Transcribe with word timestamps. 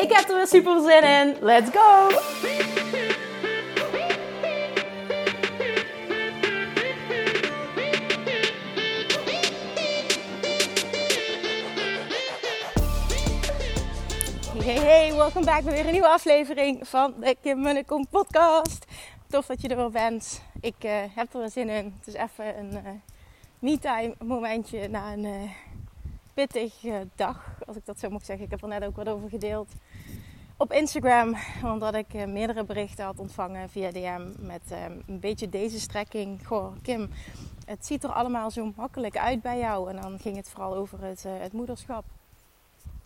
Ik 0.00 0.12
heb 0.12 0.28
er 0.28 0.36
weer 0.36 0.46
super 0.46 0.80
zin 0.80 1.02
in. 1.02 1.36
Let's 1.40 1.70
go! 1.70 2.08
Hey, 14.64 14.74
hey, 14.74 15.14
welkom 15.14 15.44
bij 15.44 15.62
weer 15.62 15.86
een 15.86 15.92
nieuwe 15.92 16.08
aflevering 16.08 16.88
van 16.88 17.14
de 17.20 17.36
Kim 17.42 17.60
Munnekom 17.60 18.06
podcast. 18.08 18.84
Tof 19.28 19.46
dat 19.46 19.60
je 19.60 19.68
er 19.68 19.76
weer 19.76 19.90
bent. 19.90 20.42
Ik 20.60 20.84
uh, 20.84 20.92
heb 21.14 21.34
er 21.34 21.40
weer 21.40 21.50
zin 21.50 21.68
in. 21.68 21.94
Het 21.98 22.06
is 22.06 22.14
even 22.14 22.58
een 22.58 22.72
uh, 22.72 22.90
me-time 23.58 24.14
momentje 24.18 24.88
na 24.88 25.12
een 25.12 25.24
uh, 25.24 25.50
pittige 26.40 27.08
dag, 27.14 27.54
als 27.66 27.76
ik 27.76 27.86
dat 27.86 27.98
zo 27.98 28.10
mag 28.10 28.24
zeggen. 28.24 28.44
Ik 28.44 28.50
heb 28.50 28.62
er 28.62 28.68
net 28.68 28.84
ook 28.84 28.96
wat 28.96 29.08
over 29.08 29.28
gedeeld 29.28 29.72
op 30.56 30.72
Instagram, 30.72 31.36
omdat 31.74 31.94
ik 31.94 32.26
meerdere 32.26 32.64
berichten 32.64 33.04
had 33.04 33.18
ontvangen 33.18 33.68
via 33.68 33.90
DM 33.90 34.28
met 34.38 34.62
een 35.06 35.20
beetje 35.20 35.48
deze 35.48 35.80
strekking. 35.80 36.46
Goh, 36.46 36.72
Kim, 36.82 37.10
het 37.64 37.86
ziet 37.86 38.04
er 38.04 38.12
allemaal 38.12 38.50
zo 38.50 38.72
makkelijk 38.76 39.16
uit 39.16 39.42
bij 39.42 39.58
jou. 39.58 39.90
En 39.90 39.96
dan 40.00 40.18
ging 40.18 40.36
het 40.36 40.50
vooral 40.50 40.74
over 40.74 41.02
het, 41.02 41.22
het 41.22 41.52
moederschap. 41.52 42.04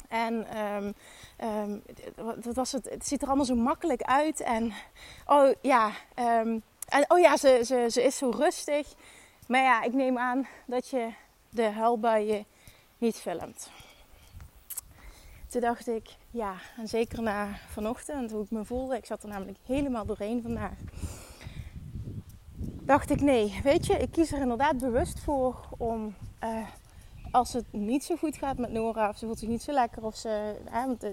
En 0.09 0.59
um, 0.59 0.95
um, 1.49 1.83
wat 2.43 2.55
was 2.55 2.73
het? 2.73 2.91
Het 2.91 3.07
ziet 3.07 3.23
er 3.23 3.27
allemaal 3.27 3.47
zo 3.47 3.55
makkelijk 3.55 4.03
uit. 4.03 4.41
En 4.41 4.73
oh 5.27 5.53
ja, 5.61 5.91
um, 6.19 6.63
en, 6.89 7.05
oh 7.09 7.19
ja 7.19 7.37
ze, 7.37 7.61
ze, 7.65 7.87
ze 7.91 8.03
is 8.03 8.17
zo 8.17 8.31
rustig. 8.31 8.95
Maar 9.47 9.63
ja, 9.63 9.83
ik 9.83 9.93
neem 9.93 10.19
aan 10.19 10.47
dat 10.67 10.89
je 10.89 11.09
de 11.49 11.71
huilbuien 11.71 12.47
niet 13.05 13.17
filmt. 13.17 13.71
Toen 15.51 15.61
dacht 15.61 15.89
ik, 15.89 16.17
ja, 16.31 16.55
en 16.77 16.89
zeker 16.89 17.23
na 17.23 17.49
vanochtend, 17.69 18.31
hoe 18.31 18.43
ik 18.43 18.51
me 18.51 18.65
voelde. 18.65 18.97
Ik 18.97 19.07
zat 19.07 19.23
er 19.23 19.29
namelijk 19.29 19.59
helemaal 19.67 20.07
doorheen 20.07 20.43
vandaag. 20.43 20.79
Dacht 22.83 23.11
ik, 23.11 23.21
nee, 23.21 23.61
weet 23.63 23.87
je, 23.87 23.99
ik 23.99 24.11
kies 24.11 24.33
er 24.33 24.41
inderdaad 24.41 24.79
bewust 24.79 25.21
voor 25.21 25.69
om... 25.79 26.15
Uh, 26.45 26.69
als 27.31 27.53
het 27.53 27.65
niet 27.71 28.05
zo 28.05 28.17
goed 28.17 28.37
gaat 28.37 28.59
met 28.59 28.73
Nora, 28.73 29.09
of 29.09 29.19
ze 29.19 29.27
voelt 29.27 29.39
zich 29.39 29.49
niet 29.49 29.63
zo 29.63 29.73
lekker, 29.73 30.05
of 30.05 30.17
ze. 30.17 30.55
Want, 30.73 31.07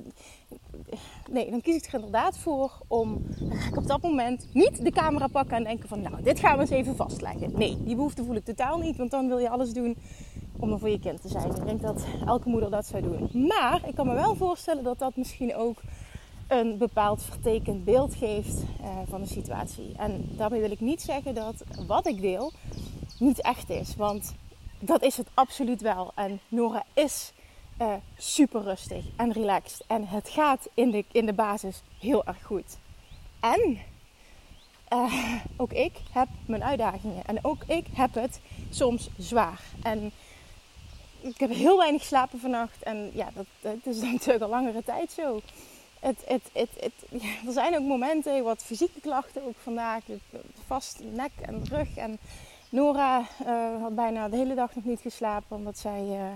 nee, 1.31 1.49
dan 1.51 1.61
kies 1.61 1.75
ik 1.75 1.85
er 1.85 1.93
inderdaad 1.93 2.37
voor 2.37 2.81
om. 2.87 3.25
Ga 3.49 3.67
ik 3.67 3.77
op 3.77 3.87
dat 3.87 4.01
moment 4.01 4.47
niet 4.53 4.83
de 4.83 4.91
camera 4.91 5.27
pakken 5.27 5.57
en 5.57 5.63
denken: 5.63 5.89
van 5.89 6.01
nou, 6.01 6.21
dit 6.23 6.39
gaan 6.39 6.55
we 6.55 6.61
eens 6.61 6.69
even 6.69 6.95
vastleggen. 6.95 7.57
Nee, 7.57 7.83
die 7.83 7.95
behoefte 7.95 8.23
voel 8.23 8.35
ik 8.35 8.45
totaal 8.45 8.77
niet, 8.77 8.97
want 8.97 9.11
dan 9.11 9.27
wil 9.27 9.37
je 9.37 9.49
alles 9.49 9.73
doen 9.73 9.97
om 10.61 10.71
er 10.71 10.79
voor 10.79 10.89
je 10.89 10.99
kind 10.99 11.21
te 11.21 11.27
zijn. 11.27 11.55
Ik 11.55 11.65
denk 11.65 11.81
dat 11.81 12.05
elke 12.25 12.49
moeder 12.49 12.69
dat 12.69 12.85
zou 12.85 13.01
doen. 13.01 13.47
Maar 13.47 13.81
ik 13.87 13.95
kan 13.95 14.07
me 14.07 14.13
wel 14.13 14.35
voorstellen 14.35 14.83
dat 14.83 14.99
dat 14.99 15.15
misschien 15.15 15.55
ook 15.55 15.81
een 16.47 16.77
bepaald 16.77 17.23
vertekend 17.23 17.85
beeld 17.85 18.15
geeft 18.15 18.63
uh, 18.81 18.87
van 19.09 19.21
de 19.21 19.27
situatie. 19.27 19.93
En 19.97 20.29
daarmee 20.31 20.61
wil 20.61 20.71
ik 20.71 20.79
niet 20.79 21.01
zeggen 21.01 21.35
dat 21.35 21.55
wat 21.87 22.07
ik 22.07 22.21
deel 22.21 22.51
niet 23.19 23.41
echt 23.41 23.69
is. 23.69 23.95
Want 23.95 24.35
dat 24.79 25.03
is 25.03 25.17
het 25.17 25.27
absoluut 25.33 25.81
wel. 25.81 26.11
En 26.15 26.39
Nora 26.47 26.83
is 26.93 27.33
uh, 27.81 27.93
super 28.17 28.61
rustig 28.61 29.05
en 29.15 29.31
relaxed. 29.31 29.83
En 29.87 30.07
het 30.07 30.29
gaat 30.29 30.69
in 30.73 30.91
de, 30.91 31.05
in 31.11 31.25
de 31.25 31.33
basis 31.33 31.81
heel 31.99 32.25
erg 32.25 32.43
goed. 32.43 32.77
En 33.39 33.77
uh, 34.93 35.13
ook 35.57 35.71
ik 35.71 35.93
heb 36.11 36.27
mijn 36.45 36.63
uitdagingen. 36.63 37.25
En 37.25 37.39
ook 37.41 37.63
ik 37.67 37.85
heb 37.93 38.13
het 38.13 38.39
soms 38.69 39.09
zwaar. 39.17 39.61
En 39.83 40.11
ik 41.21 41.39
heb 41.39 41.49
heel 41.49 41.77
weinig 41.77 42.03
slapen 42.03 42.39
vannacht. 42.39 42.83
En 42.83 43.11
ja, 43.13 43.29
dat, 43.33 43.45
dat 43.61 43.93
is 43.95 44.01
natuurlijk 44.11 44.43
al 44.43 44.49
langere 44.49 44.83
tijd 44.83 45.11
zo. 45.11 45.41
Het, 45.99 46.23
het, 46.25 46.49
het, 46.53 46.69
het, 46.79 47.21
ja, 47.21 47.29
er 47.45 47.53
zijn 47.53 47.75
ook 47.75 47.83
momenten, 47.83 48.43
wat 48.43 48.63
fysieke 48.63 48.99
klachten 48.99 49.43
ook 49.43 49.57
vandaag. 49.63 50.03
Vast 50.65 50.99
nek 51.13 51.31
en 51.41 51.65
rug 51.69 51.95
en 51.97 52.17
Nora 52.69 53.19
uh, 53.19 53.81
had 53.81 53.95
bijna 53.95 54.29
de 54.29 54.35
hele 54.35 54.55
dag 54.55 54.75
nog 54.75 54.83
niet 54.83 54.99
geslapen, 54.99 55.57
omdat 55.57 55.77
zij 55.77 56.01
uh, 56.01 56.31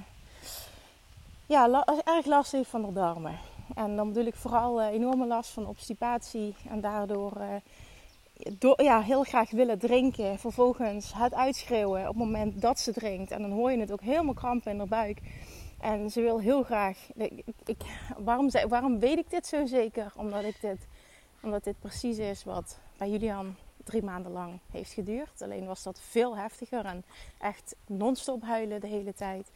ja, 1.45 1.85
erg 2.03 2.25
last 2.25 2.51
heeft 2.51 2.69
van 2.69 2.81
de 2.81 2.94
darmen. 2.94 3.38
En 3.75 3.95
dan 3.95 4.07
bedoel 4.07 4.25
ik 4.25 4.35
vooral 4.35 4.81
uh, 4.81 4.88
enorme 4.88 5.25
last 5.25 5.50
van 5.50 5.68
obstipatie 5.68 6.56
en 6.69 6.81
daardoor 6.81 7.34
ja, 8.75 9.01
heel 9.01 9.23
graag 9.23 9.51
willen 9.51 9.79
drinken. 9.79 10.40
Vervolgens 10.40 11.13
het 11.13 11.34
uitschreeuwen 11.34 12.01
op 12.01 12.07
het 12.07 12.16
moment 12.16 12.62
dat 12.62 12.79
ze 12.79 12.94
drinkt. 12.94 13.31
En 13.31 13.41
dan 13.41 13.51
hoor 13.51 13.72
je 13.72 13.79
het 13.79 13.91
ook 13.91 14.01
helemaal 14.01 14.34
krampen 14.34 14.72
in 14.72 14.78
haar 14.78 14.88
buik. 14.88 15.19
En 15.79 16.12
ze 16.12 16.22
wil 16.22 16.40
heel 16.40 16.63
graag. 16.63 16.97
Ik, 17.66 17.81
waarom, 18.18 18.50
waarom 18.68 19.00
weet 19.00 19.18
ik 19.18 19.29
dit 19.29 19.47
zo 19.47 19.66
zeker? 19.66 20.13
Omdat, 20.16 20.44
ik 20.44 20.62
dit, 20.62 20.88
omdat 21.41 21.63
dit 21.63 21.79
precies 21.79 22.18
is 22.18 22.44
wat 22.44 22.79
bij 22.97 23.09
Julian 23.09 23.56
drie 23.84 24.03
maanden 24.03 24.31
lang 24.31 24.59
heeft 24.72 24.94
geduurd. 24.94 25.41
Alleen 25.41 25.66
was 25.66 25.84
dat 25.84 26.00
veel 26.00 26.38
heftiger 26.38 26.85
en 26.85 27.03
echt 27.40 27.75
non-stop 27.88 28.44
huilen 28.44 28.81
de 28.81 28.88
hele 28.88 29.13
tijd. 29.13 29.51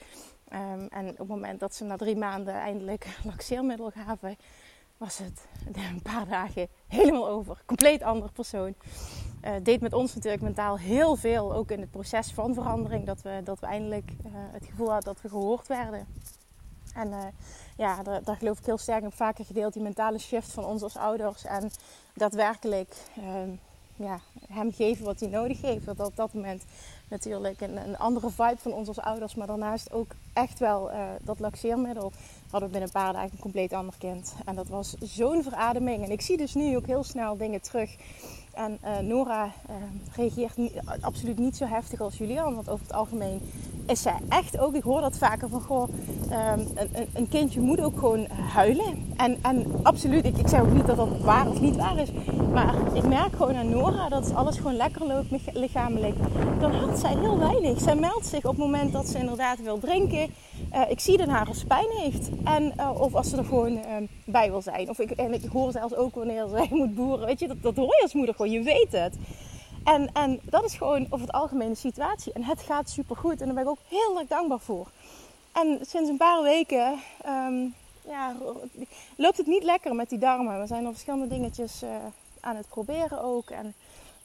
Um, 0.53 0.87
en 0.87 1.09
op 1.09 1.17
het 1.17 1.27
moment 1.27 1.59
dat 1.59 1.75
ze 1.75 1.83
na 1.83 1.95
drie 1.95 2.15
maanden 2.15 2.53
eindelijk 2.53 3.07
laxeermiddel 3.31 3.91
gaven, 3.91 4.37
was 4.99 5.17
het 5.17 5.47
een 5.91 6.01
paar 6.01 6.27
dagen 6.27 6.67
helemaal 6.87 7.27
over. 7.27 7.61
Compleet 7.65 8.03
ander 8.03 8.31
persoon. 8.31 8.75
Uh, 9.45 9.51
deed 9.63 9.81
met 9.81 9.93
ons 9.93 10.15
natuurlijk 10.15 10.43
mentaal 10.43 10.77
heel 10.77 11.15
veel, 11.15 11.53
ook 11.53 11.71
in 11.71 11.79
het 11.79 11.91
proces 11.91 12.31
van 12.31 12.53
verandering, 12.53 13.05
dat 13.05 13.21
we, 13.21 13.41
dat 13.43 13.59
we 13.59 13.65
eindelijk 13.65 14.11
uh, 14.25 14.31
het 14.33 14.65
gevoel 14.65 14.91
hadden 14.91 15.13
dat 15.13 15.21
we 15.21 15.29
gehoord 15.29 15.67
werden. 15.67 16.07
En 16.93 17.07
uh, 17.07 17.23
ja, 17.77 18.03
daar, 18.03 18.23
daar, 18.23 18.35
geloof 18.35 18.59
ik 18.59 18.65
heel 18.65 18.77
sterk 18.77 19.03
in 19.03 19.11
vaker 19.11 19.45
gedeeld, 19.45 19.73
die 19.73 19.81
mentale 19.81 20.17
shift 20.17 20.51
van 20.51 20.65
ons 20.65 20.81
als 20.81 20.97
ouders. 20.97 21.45
En 21.45 21.71
daadwerkelijk 22.13 22.95
ehm, 23.17 23.49
ja, 23.95 24.19
hem 24.47 24.71
geven 24.71 25.05
wat 25.05 25.19
hij 25.19 25.29
nodig 25.29 25.61
heeft. 25.61 25.85
Dat 25.85 25.99
op 25.99 26.15
dat 26.15 26.33
moment 26.33 26.63
natuurlijk 27.09 27.61
een, 27.61 27.77
een, 27.77 27.97
andere 27.97 28.29
vibe 28.29 28.57
van 28.57 28.73
ons 28.73 28.87
als 28.87 28.99
ouders. 28.99 29.35
Maar 29.35 29.47
daarnaast 29.47 29.91
ook 29.91 30.11
echt 30.33 30.59
wel 30.59 30.91
uh, 30.91 30.97
dat 31.21 31.39
laxeermiddel. 31.39 32.11
Hadden 32.49 32.69
we 32.69 32.77
binnen 32.77 32.93
een 32.93 33.01
paar 33.01 33.13
dagen 33.13 33.31
een 33.31 33.39
compleet 33.39 33.73
ander 33.73 33.95
kind. 33.97 34.35
En 34.45 34.55
dat 34.55 34.67
was 34.67 34.95
zo'n 34.99 35.43
verademing. 35.43 36.03
En 36.03 36.11
ik 36.11 36.21
zie 36.21 36.37
dus 36.37 36.53
nu 36.53 36.75
ook 36.75 36.85
heel 36.85 37.03
snel 37.03 37.37
dingen 37.37 37.61
terug. 37.61 37.95
En 38.59 38.77
uh, 38.83 38.97
Nora 39.07 39.45
uh, 39.45 39.75
reageert 40.15 40.57
niet, 40.57 40.71
absoluut 41.01 41.37
niet 41.37 41.57
zo 41.57 41.65
heftig 41.65 42.01
als 42.01 42.17
Julian. 42.17 42.55
Want 42.55 42.69
over 42.69 42.85
het 42.85 42.95
algemeen 42.95 43.41
is 43.87 44.01
zij 44.01 44.15
echt 44.29 44.59
ook, 44.59 44.73
ik 44.73 44.83
hoor 44.83 45.01
dat 45.01 45.17
vaker 45.17 45.49
van 45.49 45.61
goh, 45.61 45.89
um, 46.53 46.67
een, 46.75 47.07
een, 47.13 47.27
kindje 47.27 47.59
moet 47.61 47.81
ook 47.81 47.99
gewoon 47.99 48.27
huilen. 48.53 49.13
En, 49.17 49.37
en 49.41 49.65
absoluut, 49.83 50.25
ik, 50.25 50.37
ik 50.37 50.47
zeg 50.47 50.61
ook 50.61 50.73
niet 50.73 50.85
dat 50.85 50.97
dat 50.97 51.19
waar 51.21 51.49
of 51.49 51.61
niet 51.61 51.75
waar 51.75 51.97
is. 51.97 52.09
Maar 52.53 52.75
ik 52.93 53.07
merk 53.07 53.35
gewoon 53.35 53.55
aan 53.55 53.69
Nora 53.69 54.09
dat 54.09 54.33
alles 54.33 54.57
gewoon 54.57 54.75
lekker 54.75 55.05
loopt 55.05 55.53
lichamelijk. 55.53 56.15
Dan 56.59 56.71
had 56.71 56.99
zij 56.99 57.15
heel 57.19 57.37
weinig. 57.37 57.81
Zij 57.81 57.95
meldt 57.95 58.25
zich 58.25 58.43
op 58.43 58.49
het 58.49 58.57
moment 58.57 58.91
dat 58.91 59.07
ze 59.07 59.17
inderdaad 59.17 59.61
wil 59.61 59.79
drinken. 59.79 60.29
Uh, 60.73 60.89
ik 60.89 60.99
zie 60.99 61.17
dat 61.17 61.27
haar 61.27 61.47
als 61.47 61.63
pijn 61.63 61.89
heeft. 61.89 62.29
En, 62.43 62.73
uh, 62.77 63.01
of 63.01 63.15
als 63.15 63.29
ze 63.29 63.37
er 63.37 63.45
gewoon 63.45 63.71
uh, 63.71 63.83
bij 64.25 64.49
wil 64.49 64.61
zijn. 64.61 64.89
Of 64.89 64.99
ik, 64.99 65.11
en 65.11 65.33
ik 65.33 65.45
hoor 65.51 65.71
zelfs 65.71 65.95
ook 65.95 66.15
wanneer 66.15 66.47
zij 66.47 66.67
moet 66.79 66.95
boeren. 66.95 67.25
Weet 67.25 67.39
je, 67.39 67.47
dat, 67.47 67.61
dat 67.61 67.75
hoor 67.75 67.95
je 67.95 68.01
als 68.01 68.13
moeder 68.13 68.35
gewoon. 68.35 68.51
Je 68.51 68.61
weet 68.61 68.91
het. 68.91 69.15
En, 69.83 70.09
en 70.13 70.39
dat 70.43 70.65
is 70.65 70.73
gewoon 70.73 71.05
over 71.09 71.25
het 71.25 71.35
algemene 71.35 71.75
situatie. 71.75 72.33
En 72.33 72.43
het 72.43 72.61
gaat 72.61 72.89
super 72.89 73.15
goed. 73.15 73.41
En 73.41 73.45
daar 73.45 73.55
ben 73.55 73.63
ik 73.63 73.69
ook 73.69 73.79
heel 73.87 74.19
erg 74.19 74.27
dankbaar 74.27 74.59
voor. 74.59 74.87
En 75.51 75.79
sinds 75.81 76.09
een 76.09 76.17
paar 76.17 76.43
weken 76.43 76.99
um, 77.25 77.73
ja, 78.09 78.35
loopt 79.15 79.37
het 79.37 79.47
niet 79.47 79.63
lekker 79.63 79.95
met 79.95 80.09
die 80.09 80.19
darmen. 80.19 80.59
We 80.59 80.67
zijn 80.67 80.85
al 80.85 80.91
verschillende 80.91 81.27
dingetjes 81.27 81.83
uh, 81.83 81.89
aan 82.39 82.55
het 82.55 82.67
proberen 82.67 83.21
ook. 83.23 83.49
En 83.49 83.73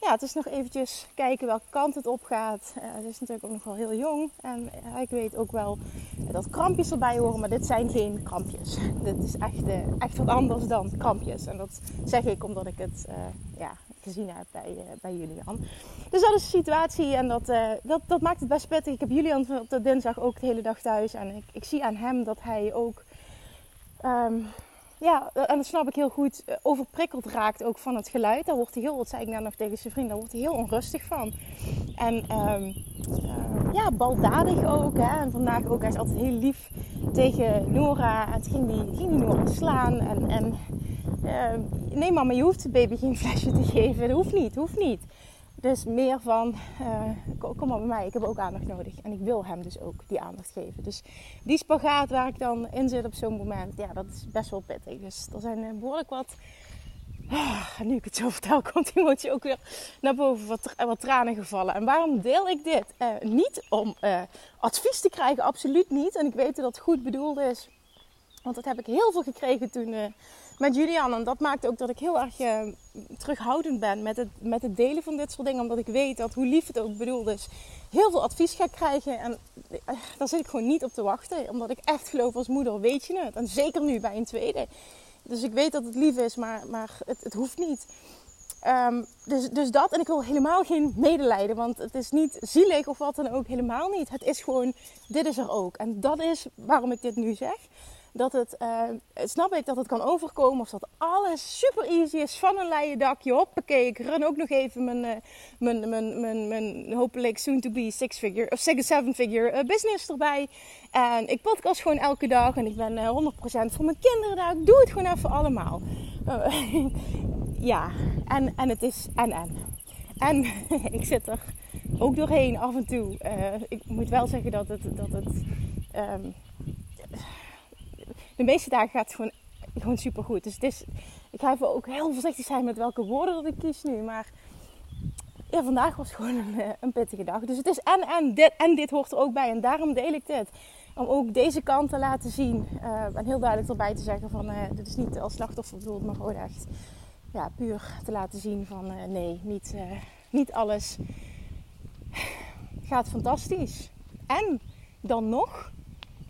ja, 0.01 0.11
het 0.11 0.21
is 0.21 0.33
nog 0.33 0.47
eventjes 0.47 1.07
kijken 1.13 1.47
welke 1.47 1.69
kant 1.69 1.95
het 1.95 2.07
op 2.07 2.23
gaat. 2.23 2.73
Uh, 2.77 2.83
het 2.83 3.05
is 3.05 3.19
natuurlijk 3.19 3.45
ook 3.45 3.51
nog 3.51 3.63
wel 3.63 3.75
heel 3.75 3.93
jong. 3.93 4.31
En 4.41 4.69
uh, 4.93 5.01
ik 5.01 5.09
weet 5.09 5.35
ook 5.35 5.51
wel 5.51 5.77
dat 6.31 6.49
krampjes 6.49 6.91
erbij 6.91 7.17
horen. 7.17 7.39
Maar 7.39 7.49
dit 7.49 7.65
zijn 7.65 7.89
geen 7.89 8.23
krampjes. 8.23 8.77
Dit 9.03 9.17
is 9.17 9.37
echt, 9.37 9.63
echt 9.99 10.17
wat 10.17 10.27
anders 10.27 10.67
dan 10.67 10.91
krampjes. 10.97 11.45
En 11.45 11.57
dat 11.57 11.81
zeg 12.05 12.23
ik 12.23 12.43
omdat 12.43 12.67
ik 12.67 12.77
het 12.77 13.05
ja, 13.57 13.71
gezien 14.01 14.29
heb 14.29 14.45
bij, 14.51 14.75
bij 15.01 15.15
Julian. 15.15 15.57
Dus 16.09 16.21
dat 16.21 16.33
is 16.35 16.41
de 16.41 16.57
situatie 16.57 17.15
en 17.15 17.27
dat, 17.27 17.45
dat, 17.83 18.01
dat 18.07 18.21
maakt 18.21 18.39
het 18.39 18.49
best 18.49 18.67
pittig. 18.67 18.93
Ik 18.93 18.99
heb 18.99 19.09
Julian 19.09 19.45
op 19.49 19.69
de 19.69 19.81
dinsdag 19.81 20.19
ook 20.19 20.39
de 20.39 20.45
hele 20.45 20.61
dag 20.61 20.79
thuis. 20.81 21.13
En 21.13 21.35
ik, 21.35 21.43
ik 21.51 21.63
zie 21.63 21.83
aan 21.83 21.95
hem 21.95 22.23
dat 22.23 22.37
hij 22.41 22.73
ook 22.73 23.03
um, 24.05 24.47
ja, 24.99 25.29
en 25.33 25.55
dat 25.55 25.65
snap 25.65 25.87
ik 25.87 25.95
heel 25.95 26.09
goed, 26.09 26.43
overprikkeld 26.61 27.25
raakt 27.25 27.63
ook 27.63 27.77
van 27.77 27.95
het 27.95 28.07
geluid. 28.07 28.45
Daar 28.45 28.55
wordt 28.55 28.73
hij 28.73 28.83
heel, 28.83 28.97
wat 28.97 29.09
zei 29.09 29.21
ik 29.21 29.27
nou 29.27 29.43
nog 29.43 29.55
tegen 29.55 29.77
zijn 29.77 29.93
vriend, 29.93 30.07
daar 30.07 30.17
wordt 30.17 30.31
hij 30.31 30.41
heel 30.41 30.53
onrustig 30.53 31.03
van. 31.03 31.33
En 31.95 32.15
um, 32.31 32.73
ja, 33.73 33.91
baldadig 33.91 34.65
ook. 34.65 34.97
Hè. 34.97 35.19
En 35.19 35.31
vandaag 35.31 35.65
ook, 35.65 35.81
hij 35.81 35.89
is 35.89 35.97
altijd 35.97 36.17
heel 36.17 36.31
lief 36.31 36.71
tegen 37.13 37.71
Nora. 37.71 38.33
En 38.33 38.41
toen 38.41 38.51
ging 38.51 38.67
die, 38.67 38.97
ging 38.97 39.09
die 39.09 39.19
Nora 39.19 39.47
slaan. 39.47 39.99
En, 39.99 40.29
en 40.29 40.53
uh, 41.23 41.97
nee 41.97 42.11
mama, 42.11 42.33
je 42.33 42.41
hoeft 42.41 42.63
de 42.63 42.69
baby 42.69 42.97
geen 42.97 43.17
flesje 43.17 43.51
te 43.51 43.63
geven. 43.63 44.07
Dat 44.07 44.17
hoeft 44.17 44.33
niet, 44.33 44.55
hoeft 44.55 44.77
niet. 44.77 45.01
Dus 45.55 45.85
meer 45.85 46.19
van, 46.19 46.55
uh, 46.81 47.09
kom 47.57 47.67
maar 47.67 47.77
bij 47.77 47.87
mij, 47.87 48.05
ik 48.07 48.13
heb 48.13 48.23
ook 48.23 48.37
aandacht 48.37 48.67
nodig. 48.67 48.93
En 49.03 49.11
ik 49.11 49.19
wil 49.19 49.45
hem 49.45 49.61
dus 49.61 49.79
ook 49.79 50.03
die 50.07 50.21
aandacht 50.21 50.51
geven. 50.51 50.83
Dus 50.83 51.03
die 51.43 51.57
spagaat 51.57 52.09
waar 52.09 52.27
ik 52.27 52.39
dan 52.39 52.67
in 52.71 52.89
zit 52.89 53.05
op 53.05 53.13
zo'n 53.13 53.37
moment, 53.37 53.77
ja, 53.77 53.93
dat 53.93 54.05
is 54.05 54.31
best 54.31 54.49
wel 54.49 54.59
pittig. 54.59 54.99
Dus 54.99 55.27
er 55.33 55.39
zijn 55.39 55.63
eh, 55.63 55.71
behoorlijk 55.73 56.09
wat... 56.09 56.35
Oh, 57.31 57.79
nu 57.79 57.95
ik 57.95 58.03
het 58.03 58.15
zo 58.15 58.29
vertel, 58.29 58.61
komt 58.73 58.93
die 58.93 59.03
emotie 59.03 59.31
ook 59.31 59.43
weer 59.43 59.59
naar 60.01 60.15
boven. 60.15 60.47
Wat, 60.47 60.73
wat 60.77 60.99
tranen 60.99 61.35
gevallen. 61.35 61.73
En 61.73 61.85
waarom 61.85 62.21
deel 62.21 62.49
ik 62.49 62.63
dit? 62.63 62.85
Uh, 62.99 63.31
niet 63.31 63.65
om 63.69 63.95
advies 64.59 64.99
te 64.99 65.09
krijgen, 65.09 65.43
absoluut 65.43 65.89
niet. 65.89 66.15
En 66.15 66.25
ik 66.25 66.33
weet 66.33 66.55
dat 66.55 66.65
het 66.65 66.79
goed 66.79 67.03
bedoeld 67.03 67.37
is. 67.37 67.69
Want 68.43 68.55
dat 68.55 68.65
heb 68.65 68.79
ik 68.79 68.85
heel 68.85 69.11
veel 69.11 69.23
gekregen 69.23 69.71
toen 69.71 70.13
met 70.57 70.75
Julian. 70.75 71.13
En 71.13 71.23
dat 71.23 71.39
maakt 71.39 71.67
ook 71.67 71.77
dat 71.77 71.89
ik 71.89 71.99
heel 71.99 72.19
erg 72.19 72.39
uh, 72.39 72.61
terughoudend 73.17 73.79
ben 73.79 74.01
met 74.01 74.17
het, 74.17 74.27
met 74.39 74.61
het 74.61 74.75
delen 74.75 75.03
van 75.03 75.17
dit 75.17 75.31
soort 75.31 75.47
dingen. 75.47 75.61
Omdat 75.61 75.77
ik 75.77 75.87
weet 75.87 76.17
dat, 76.17 76.33
hoe 76.33 76.45
lief 76.45 76.67
het 76.67 76.79
ook 76.79 76.97
bedoeld 76.97 77.27
is, 77.27 77.47
heel 77.89 78.11
veel 78.11 78.23
advies 78.23 78.53
ga 78.53 78.67
krijgen. 78.67 79.19
En 79.19 79.37
uh, 79.71 79.79
daar 80.17 80.27
zit 80.27 80.39
ik 80.39 80.47
gewoon 80.47 80.67
niet 80.67 80.83
op 80.83 80.93
te 80.93 81.03
wachten. 81.03 81.49
Omdat 81.49 81.69
ik 81.69 81.79
echt 81.83 82.09
geloof 82.09 82.35
als 82.35 82.47
moeder, 82.47 82.79
weet 82.79 83.05
je 83.05 83.19
het. 83.19 83.35
En 83.35 83.47
zeker 83.47 83.81
nu 83.81 83.99
bij 83.99 84.15
een 84.15 84.25
tweede. 84.25 84.67
Dus 85.23 85.43
ik 85.43 85.53
weet 85.53 85.71
dat 85.71 85.83
het 85.83 85.95
lief 85.95 86.17
is, 86.17 86.35
maar, 86.35 86.67
maar 86.67 86.97
het, 87.05 87.17
het 87.23 87.33
hoeft 87.33 87.57
niet. 87.57 87.85
Um, 88.67 89.05
dus, 89.25 89.49
dus 89.49 89.71
dat. 89.71 89.93
En 89.93 89.99
ik 89.99 90.07
wil 90.07 90.23
helemaal 90.23 90.63
geen 90.63 90.93
medelijden. 90.97 91.55
Want 91.55 91.77
het 91.77 91.95
is 91.95 92.11
niet 92.11 92.37
zielig 92.41 92.87
of 92.87 92.97
wat 92.97 93.15
dan 93.15 93.27
ook. 93.27 93.47
Helemaal 93.47 93.89
niet. 93.89 94.09
Het 94.09 94.23
is 94.23 94.41
gewoon, 94.41 94.73
dit 95.07 95.25
is 95.25 95.37
er 95.37 95.49
ook. 95.49 95.77
En 95.77 95.99
dat 95.99 96.21
is 96.21 96.45
waarom 96.55 96.91
ik 96.91 97.01
dit 97.01 97.15
nu 97.15 97.33
zeg 97.33 97.57
dat 98.15 98.31
het, 98.31 98.55
uh, 98.59 98.81
snap 99.23 99.53
ik 99.53 99.65
dat 99.65 99.75
het 99.75 99.87
kan 99.87 100.01
overkomen 100.01 100.59
of 100.61 100.69
dat 100.69 100.87
alles 100.97 101.59
super 101.59 101.87
easy 101.87 102.17
is 102.17 102.35
van 102.35 102.57
een 102.57 102.67
leien 102.67 102.99
dakje. 102.99 103.33
Hoppakee, 103.33 103.85
ik 103.85 103.97
run 103.97 104.25
ook 104.25 104.37
nog 104.37 104.49
even 104.49 104.83
mijn, 104.83 105.03
uh, 105.03 105.11
mijn, 105.59 105.89
mijn, 105.89 106.19
mijn, 106.19 106.47
mijn 106.47 106.93
hopelijk 106.93 107.37
soon 107.37 107.59
to 107.59 107.69
be 107.69 107.91
six 107.91 108.17
figure 108.17 108.49
of 108.49 108.59
seven 108.59 109.13
figure 109.13 109.51
uh, 109.51 109.63
business 109.63 110.09
erbij. 110.09 110.47
En 110.91 111.27
ik 111.27 111.41
podcast 111.41 111.81
gewoon 111.81 111.97
elke 111.97 112.27
dag 112.27 112.55
en 112.55 112.65
ik 112.65 112.75
ben 112.75 112.97
100% 112.97 113.73
voor 113.73 113.85
mijn 113.85 113.99
kinderen 113.99 114.35
daar. 114.35 114.57
Ik 114.57 114.65
doe 114.65 114.79
het 114.79 114.89
gewoon 114.89 115.13
even 115.13 115.29
allemaal. 115.29 115.81
ja, 117.71 117.91
en, 118.27 118.53
en 118.55 118.69
het 118.69 118.83
is 118.83 119.07
en 119.15 119.31
en. 119.31 119.57
En 120.17 120.45
ik 120.99 121.05
zit 121.05 121.27
er 121.27 121.39
ook 121.99 122.15
doorheen 122.15 122.57
af 122.57 122.75
en 122.75 122.85
toe. 122.85 123.17
ik 123.67 123.85
moet 123.85 124.09
wel 124.09 124.27
zeggen 124.27 124.51
dat 124.51 124.67
het, 124.67 124.97
dat 124.97 125.11
het 125.11 125.27
um, 125.95 126.33
de 128.35 128.43
meeste 128.43 128.69
dagen 128.69 128.89
gaat 128.89 129.05
het 129.05 129.15
gewoon, 129.15 129.31
gewoon 129.79 129.97
super 129.97 130.23
goed. 130.23 130.43
Dus 130.43 130.53
het 130.53 130.63
is, 130.63 130.83
ik 131.31 131.39
ga 131.39 131.53
even 131.53 131.75
ook 131.75 131.85
heel 131.85 132.13
voorzichtig 132.13 132.45
zijn 132.45 132.65
met 132.65 132.77
welke 132.77 133.05
woorden 133.05 133.33
dat 133.33 133.45
ik 133.45 133.59
kies 133.59 133.83
nu. 133.83 134.01
Maar 134.01 134.31
ja, 135.49 135.63
vandaag 135.63 135.95
was 135.95 136.11
gewoon 136.11 136.35
een, 136.35 136.59
eh, 136.59 136.69
een 136.79 136.91
pittige 136.91 137.23
dag. 137.23 137.41
Dus 137.41 137.57
het 137.57 137.67
is 137.67 137.79
en, 137.79 138.01
en, 138.01 138.33
dit, 138.33 138.53
en 138.57 138.75
dit 138.75 138.89
hoort 138.89 139.11
er 139.11 139.17
ook 139.17 139.33
bij. 139.33 139.49
En 139.49 139.61
daarom 139.61 139.93
deel 139.93 140.13
ik 140.13 140.25
dit. 140.25 140.49
Om 140.95 141.05
ook 141.05 141.33
deze 141.33 141.61
kant 141.61 141.89
te 141.89 141.97
laten 141.97 142.29
zien. 142.29 142.67
Uh, 142.83 143.15
en 143.15 143.25
heel 143.25 143.39
duidelijk 143.39 143.69
erbij 143.69 143.95
te 143.95 144.01
zeggen 144.01 144.29
van... 144.29 144.49
Uh, 144.49 144.57
dit 144.71 144.87
is 144.87 144.95
niet 144.95 145.19
als 145.19 145.33
slachtoffer 145.33 145.77
bedoeld, 145.77 146.05
maar 146.05 146.15
gewoon 146.15 146.35
echt... 146.35 146.65
Ja, 147.33 147.49
puur 147.55 147.99
te 148.05 148.11
laten 148.11 148.39
zien 148.39 148.65
van... 148.65 149.11
Nee, 149.11 149.39
niet, 149.43 149.75
niet 150.29 150.51
alles 150.51 150.97
gaat 152.81 153.09
fantastisch. 153.09 153.89
En 154.27 154.61
dan 155.01 155.29
nog... 155.29 155.71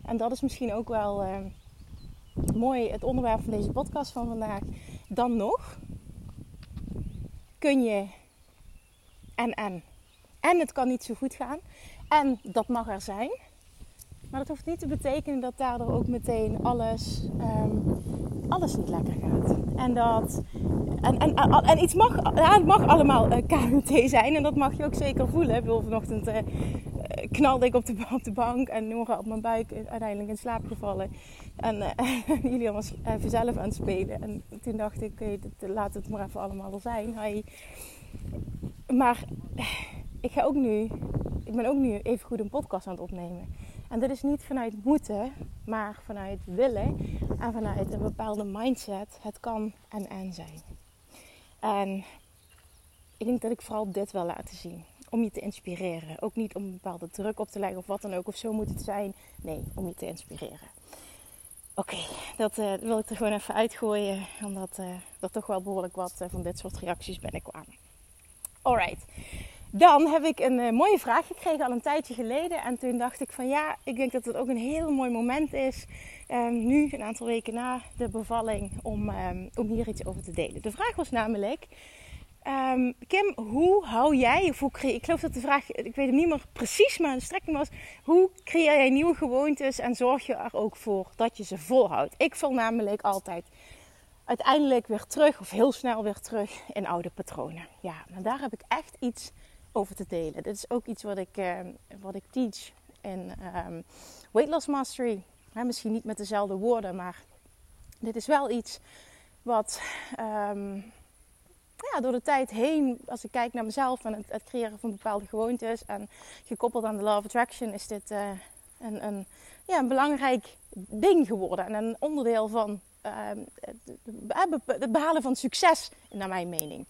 En 0.05 0.17
dat 0.17 0.31
is 0.31 0.41
misschien 0.41 0.73
ook 0.73 0.87
wel 0.87 1.23
mooi 2.55 2.89
het 2.89 3.03
onderwerp 3.03 3.41
van 3.41 3.51
deze 3.51 3.71
podcast 3.71 4.11
van 4.11 4.27
vandaag. 4.27 4.61
Dan 5.07 5.35
nog 5.35 5.79
kun 7.59 7.83
je 7.83 8.05
en 9.35 9.53
en. 9.53 9.83
En 10.39 10.59
het 10.59 10.71
kan 10.71 10.87
niet 10.87 11.03
zo 11.03 11.13
goed 11.13 11.33
gaan. 11.33 11.59
En 12.09 12.39
dat 12.43 12.67
mag 12.67 12.89
er 12.89 13.01
zijn. 13.01 13.29
Maar 14.29 14.39
dat 14.39 14.47
hoeft 14.47 14.65
niet 14.65 14.79
te 14.79 14.87
betekenen 14.87 15.39
dat 15.39 15.57
daardoor 15.57 15.91
ook 15.91 16.07
meteen 16.07 16.63
alles, 16.63 17.27
um, 17.39 18.03
alles 18.49 18.75
niet 18.75 18.89
lekker 18.89 19.13
gaat. 19.13 19.55
En 19.75 19.93
dat. 19.93 20.41
En, 21.01 21.17
en, 21.17 21.35
en, 21.35 21.83
iets 21.83 21.93
mag, 21.93 22.35
ja, 22.35 22.53
het 22.53 22.65
mag 22.65 22.87
allemaal 22.87 23.29
eh, 23.29 23.43
KMT 23.47 24.09
zijn. 24.09 24.35
En 24.35 24.43
dat 24.43 24.55
mag 24.55 24.77
je 24.77 24.85
ook 24.85 24.95
zeker 24.95 25.27
voelen. 25.27 25.55
Ik 25.55 25.61
bedoel, 25.61 25.81
vanochtend 25.81 26.27
uh, 26.27 26.37
knalde 27.31 27.65
ik 27.65 27.75
op 27.75 27.85
de, 27.85 28.31
bank 28.33 28.67
en 28.67 28.87
Nora 28.87 29.17
op 29.17 29.25
mijn 29.25 29.41
buik 29.41 29.71
uiteindelijk 29.73 30.29
in 30.29 30.37
slaap 30.37 30.67
gevallen. 30.67 31.11
En 31.55 31.75
uh, 31.75 32.43
Julian 32.51 32.73
was 32.73 32.93
even 33.05 33.29
zelf 33.29 33.57
aan 33.57 33.63
het 33.63 33.75
spelen. 33.75 34.21
En 34.21 34.43
toen 34.61 34.77
dacht 34.77 35.01
ik, 35.01 35.11
okay, 35.11 35.39
laat 35.59 35.93
het 35.93 36.09
maar 36.09 36.25
even 36.25 36.41
allemaal 36.41 36.73
er 36.73 36.79
zijn. 36.79 37.15
Maar 38.87 39.23
ik 40.21 40.31
ga 40.31 40.43
ook 40.43 40.55
nu, 40.55 40.81
ik 41.43 41.55
ben 41.55 41.65
ook 41.65 41.77
nu 41.77 41.97
even 41.97 42.27
goed 42.27 42.39
een 42.39 42.49
podcast 42.49 42.87
aan 42.87 42.93
het 42.93 43.01
opnemen. 43.01 43.47
En 43.89 43.99
dat 43.99 44.09
is 44.09 44.21
niet 44.21 44.43
vanuit 44.43 44.83
moeten, 44.83 45.31
maar 45.65 45.99
vanuit 46.05 46.39
willen 46.45 46.97
en 47.39 47.53
vanuit 47.53 47.93
een 47.93 48.01
bepaalde 48.01 48.43
mindset. 48.43 49.19
Het 49.21 49.39
kan 49.39 49.73
en 49.89 50.07
en 50.09 50.33
zijn. 50.33 50.61
En 51.59 52.03
ik 53.17 53.25
denk 53.25 53.41
dat 53.41 53.51
ik 53.51 53.61
vooral 53.61 53.91
dit 53.91 54.11
wil 54.11 54.25
laten 54.25 54.55
zien. 54.55 54.83
Om 55.09 55.23
je 55.23 55.31
te 55.31 55.39
inspireren. 55.39 56.21
Ook 56.21 56.35
niet 56.35 56.55
om 56.55 56.63
een 56.63 56.71
bepaalde 56.71 57.09
druk 57.09 57.39
op 57.39 57.49
te 57.49 57.59
leggen 57.59 57.77
of 57.77 57.85
wat 57.85 58.01
dan 58.01 58.13
ook. 58.13 58.27
Of 58.27 58.35
zo 58.35 58.53
moet 58.53 58.69
het 58.69 58.81
zijn. 58.81 59.13
Nee, 59.41 59.63
om 59.75 59.87
je 59.87 59.93
te 59.93 60.07
inspireren. 60.07 60.69
Oké, 61.75 61.97
dat 62.37 62.57
uh, 62.57 62.73
wil 62.73 62.97
ik 62.97 63.09
er 63.09 63.15
gewoon 63.15 63.33
even 63.33 63.53
uitgooien. 63.53 64.25
Omdat 64.43 64.77
uh, 64.79 64.89
er 65.19 65.31
toch 65.31 65.47
wel 65.47 65.61
behoorlijk 65.61 65.95
wat 65.95 66.13
uh, 66.21 66.27
van 66.31 66.41
dit 66.41 66.57
soort 66.57 66.77
reacties 66.77 67.19
binnenkwamen. 67.19 67.75
Alright. 68.61 69.05
Dan 69.71 70.07
heb 70.07 70.23
ik 70.23 70.39
een 70.39 70.75
mooie 70.75 70.99
vraag 70.99 71.27
gekregen 71.27 71.65
al 71.65 71.71
een 71.71 71.81
tijdje 71.81 72.13
geleden. 72.13 72.63
En 72.63 72.77
toen 72.77 72.97
dacht 72.97 73.21
ik 73.21 73.31
van 73.31 73.47
ja, 73.47 73.75
ik 73.83 73.95
denk 73.95 74.11
dat 74.11 74.25
het 74.25 74.35
ook 74.35 74.47
een 74.47 74.57
heel 74.57 74.91
mooi 74.91 75.11
moment 75.11 75.53
is. 75.53 75.85
Um, 76.31 76.65
nu, 76.65 76.89
een 76.91 77.03
aantal 77.03 77.27
weken 77.27 77.53
na 77.53 77.81
de 77.97 78.09
bevalling, 78.09 78.71
om, 78.81 79.09
um, 79.09 79.49
om 79.55 79.67
hier 79.67 79.87
iets 79.87 80.05
over 80.05 80.23
te 80.23 80.31
delen. 80.31 80.61
De 80.61 80.71
vraag 80.71 80.95
was 80.95 81.11
namelijk 81.11 81.67
Um, 82.47 82.95
Kim, 83.07 83.33
hoe 83.35 83.85
hou 83.85 84.15
jij, 84.15 84.49
of 84.49 84.59
hoe 84.59 84.71
ik 84.81 85.05
geloof 85.05 85.19
dat 85.19 85.33
de 85.33 85.39
vraag, 85.39 85.71
ik 85.71 85.95
weet 85.95 86.05
het 86.05 86.15
niet 86.15 86.27
meer 86.27 86.43
precies, 86.53 86.97
maar 86.97 87.15
de 87.15 87.23
strekking 87.23 87.57
was, 87.57 87.67
hoe 88.03 88.29
creëer 88.43 88.75
jij 88.75 88.89
nieuwe 88.89 89.15
gewoontes 89.15 89.79
en 89.79 89.95
zorg 89.95 90.25
je 90.25 90.35
er 90.35 90.53
ook 90.53 90.75
voor 90.75 91.11
dat 91.15 91.37
je 91.37 91.43
ze 91.43 91.57
volhoudt? 91.57 92.13
Ik 92.17 92.35
val 92.35 92.51
namelijk 92.51 93.01
altijd 93.01 93.45
uiteindelijk 94.25 94.87
weer 94.87 95.05
terug, 95.05 95.39
of 95.39 95.49
heel 95.49 95.71
snel 95.71 96.03
weer 96.03 96.19
terug 96.19 96.61
in 96.73 96.87
oude 96.87 97.09
patronen. 97.09 97.67
Ja, 97.81 98.05
maar 98.13 98.21
daar 98.21 98.39
heb 98.39 98.53
ik 98.53 98.61
echt 98.67 98.97
iets 98.99 99.31
over 99.71 99.95
te 99.95 100.05
delen. 100.07 100.43
Dit 100.43 100.55
is 100.55 100.69
ook 100.69 100.85
iets 100.85 101.03
wat 101.03 101.17
ik, 101.17 101.37
uh, 101.37 101.59
wat 101.99 102.15
ik 102.15 102.23
teach 102.31 102.71
in 103.01 103.31
um, 103.67 103.83
Weight 104.31 104.51
Loss 104.51 104.67
Mastery. 104.67 105.23
misschien 105.53 105.91
niet 105.91 106.03
met 106.03 106.17
dezelfde 106.17 106.55
woorden, 106.55 106.95
maar 106.95 107.23
dit 107.99 108.15
is 108.15 108.25
wel 108.25 108.49
iets 108.49 108.79
wat... 109.41 109.81
ja, 111.77 112.01
door 112.01 112.11
de 112.11 112.21
tijd 112.21 112.49
heen, 112.49 112.99
als 113.05 113.23
ik 113.23 113.31
kijk 113.31 113.53
naar 113.53 113.65
mezelf 113.65 114.05
en 114.05 114.13
het, 114.13 114.25
het, 114.27 114.43
creëren 114.43 114.79
van 114.79 114.91
bepaalde 114.91 115.25
gewoontes 115.25 115.85
en 115.85 116.09
gekoppeld 116.45 116.83
aan 116.83 116.97
de 116.97 117.03
Law 117.03 117.17
of 117.17 117.25
Attraction, 117.25 117.73
is 117.73 117.87
dit 117.87 118.11
uh, 118.11 118.29
een, 118.79 119.05
een, 119.05 119.25
ja, 119.67 119.79
een 119.79 119.87
belangrijk 119.87 120.55
ding 120.75 121.27
geworden 121.27 121.65
en 121.65 121.73
een 121.73 121.95
onderdeel 121.99 122.47
van 122.47 122.81
uh, 123.05 123.29
het 124.65 124.91
behalen 124.91 125.21
van 125.21 125.35
succes, 125.35 125.91
naar 126.09 126.27
mijn 126.27 126.49
mening. 126.49 126.85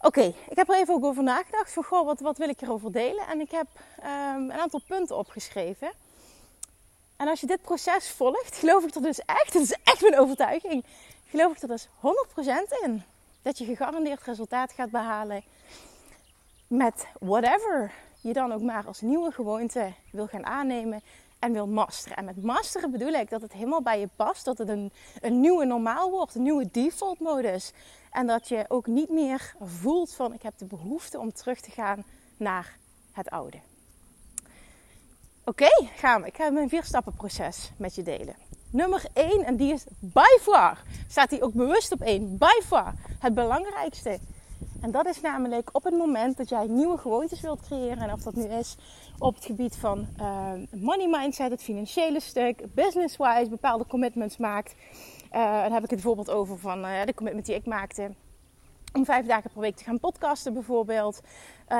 Oké, 0.00 0.34
ik 0.48 0.56
heb 0.56 0.68
er 0.68 0.76
even 0.76 0.94
ook 0.94 1.04
over 1.04 1.22
nagedacht 1.22 1.72
van 1.72 1.84
goh, 1.84 2.06
wat, 2.06 2.20
wat 2.20 2.38
wil 2.38 2.48
ik 2.48 2.60
erover 2.60 2.92
delen? 2.92 3.26
En 3.26 3.40
ik 3.40 3.50
heb 3.50 3.66
um, 4.04 4.50
een 4.50 4.52
aantal 4.52 4.80
punten 4.86 5.16
opgeschreven. 5.16 5.92
En 7.16 7.28
als 7.28 7.40
je 7.40 7.46
dit 7.46 7.62
proces 7.62 8.10
volgt, 8.10 8.56
geloof 8.56 8.84
ik 8.84 8.94
er 8.94 9.02
dus 9.02 9.18
echt, 9.18 9.52
dat 9.52 9.62
is 9.62 9.76
echt 9.84 10.00
mijn 10.00 10.18
overtuiging, 10.18 10.84
geloof 11.26 11.52
ik 11.56 11.62
er 11.62 11.68
dus 11.68 11.86
100% 11.86 11.88
in 12.84 13.02
dat 13.42 13.58
je 13.58 13.64
gegarandeerd 13.64 14.22
resultaat 14.22 14.72
gaat 14.72 14.90
behalen 14.90 15.42
met 16.66 17.06
whatever 17.20 17.92
je 18.20 18.32
dan 18.32 18.52
ook 18.52 18.62
maar 18.62 18.86
als 18.86 19.00
nieuwe 19.00 19.32
gewoonte 19.32 19.92
wil 20.12 20.26
gaan 20.26 20.46
aannemen 20.46 21.02
en 21.38 21.52
wil 21.52 21.66
masteren. 21.66 22.16
En 22.16 22.24
met 22.24 22.42
masteren 22.42 22.90
bedoel 22.90 23.12
ik 23.12 23.30
dat 23.30 23.42
het 23.42 23.52
helemaal 23.52 23.82
bij 23.82 24.00
je 24.00 24.08
past, 24.16 24.44
dat 24.44 24.58
het 24.58 24.68
een, 24.68 24.92
een 25.20 25.40
nieuwe 25.40 25.64
normaal 25.64 26.10
wordt, 26.10 26.34
een 26.34 26.42
nieuwe 26.42 26.68
default 26.72 27.20
modus. 27.20 27.72
En 28.10 28.26
dat 28.26 28.48
je 28.48 28.64
ook 28.68 28.86
niet 28.86 29.08
meer 29.08 29.54
voelt 29.60 30.14
van 30.14 30.32
ik 30.32 30.42
heb 30.42 30.58
de 30.58 30.64
behoefte 30.64 31.18
om 31.18 31.32
terug 31.32 31.60
te 31.60 31.70
gaan 31.70 32.04
naar 32.36 32.76
het 33.12 33.30
oude. 33.30 33.58
Oké, 35.44 35.86
gaan 35.96 36.20
we. 36.20 36.26
Ik 36.26 36.36
ga 36.36 36.50
mijn 36.50 36.68
vier 36.68 36.84
stappen 36.84 37.14
proces 37.14 37.70
met 37.76 37.94
je 37.94 38.02
delen. 38.02 38.47
Nummer 38.70 39.04
1, 39.12 39.44
en 39.44 39.56
die 39.56 39.72
is 39.72 39.84
by 40.00 40.38
far, 40.40 40.82
staat 41.08 41.30
hij 41.30 41.42
ook 41.42 41.52
bewust 41.52 41.92
op 41.92 42.00
1, 42.00 42.38
by 42.38 42.60
far 42.66 42.94
het 43.18 43.34
belangrijkste. 43.34 44.18
En 44.80 44.90
dat 44.90 45.06
is 45.06 45.20
namelijk 45.20 45.68
op 45.72 45.84
het 45.84 45.94
moment 45.94 46.36
dat 46.36 46.48
jij 46.48 46.66
nieuwe 46.66 46.98
gewoontes 46.98 47.40
wilt 47.40 47.60
creëren. 47.60 47.98
En 47.98 48.12
of 48.12 48.22
dat 48.22 48.34
nu 48.34 48.44
is 48.44 48.76
op 49.18 49.34
het 49.34 49.44
gebied 49.44 49.76
van 49.76 50.06
uh, 50.20 50.52
money 50.70 51.08
mindset, 51.08 51.50
het 51.50 51.62
financiële 51.62 52.20
stuk, 52.20 52.74
business-wise, 52.74 53.48
bepaalde 53.50 53.86
commitments 53.86 54.36
maakt. 54.36 54.74
Uh, 55.32 55.62
dan 55.62 55.72
heb 55.72 55.84
ik 55.84 55.90
het 55.90 56.00
bijvoorbeeld 56.00 56.30
over 56.30 56.58
van 56.58 56.84
uh, 56.84 57.04
de 57.04 57.14
commitment 57.14 57.46
die 57.46 57.54
ik 57.54 57.66
maakte 57.66 58.10
om 58.98 59.04
vijf 59.04 59.26
dagen 59.26 59.50
per 59.50 59.60
week 59.60 59.76
te 59.76 59.84
gaan 59.84 60.00
podcasten 60.00 60.52
bijvoorbeeld. 60.52 61.20
Um, 61.68 61.78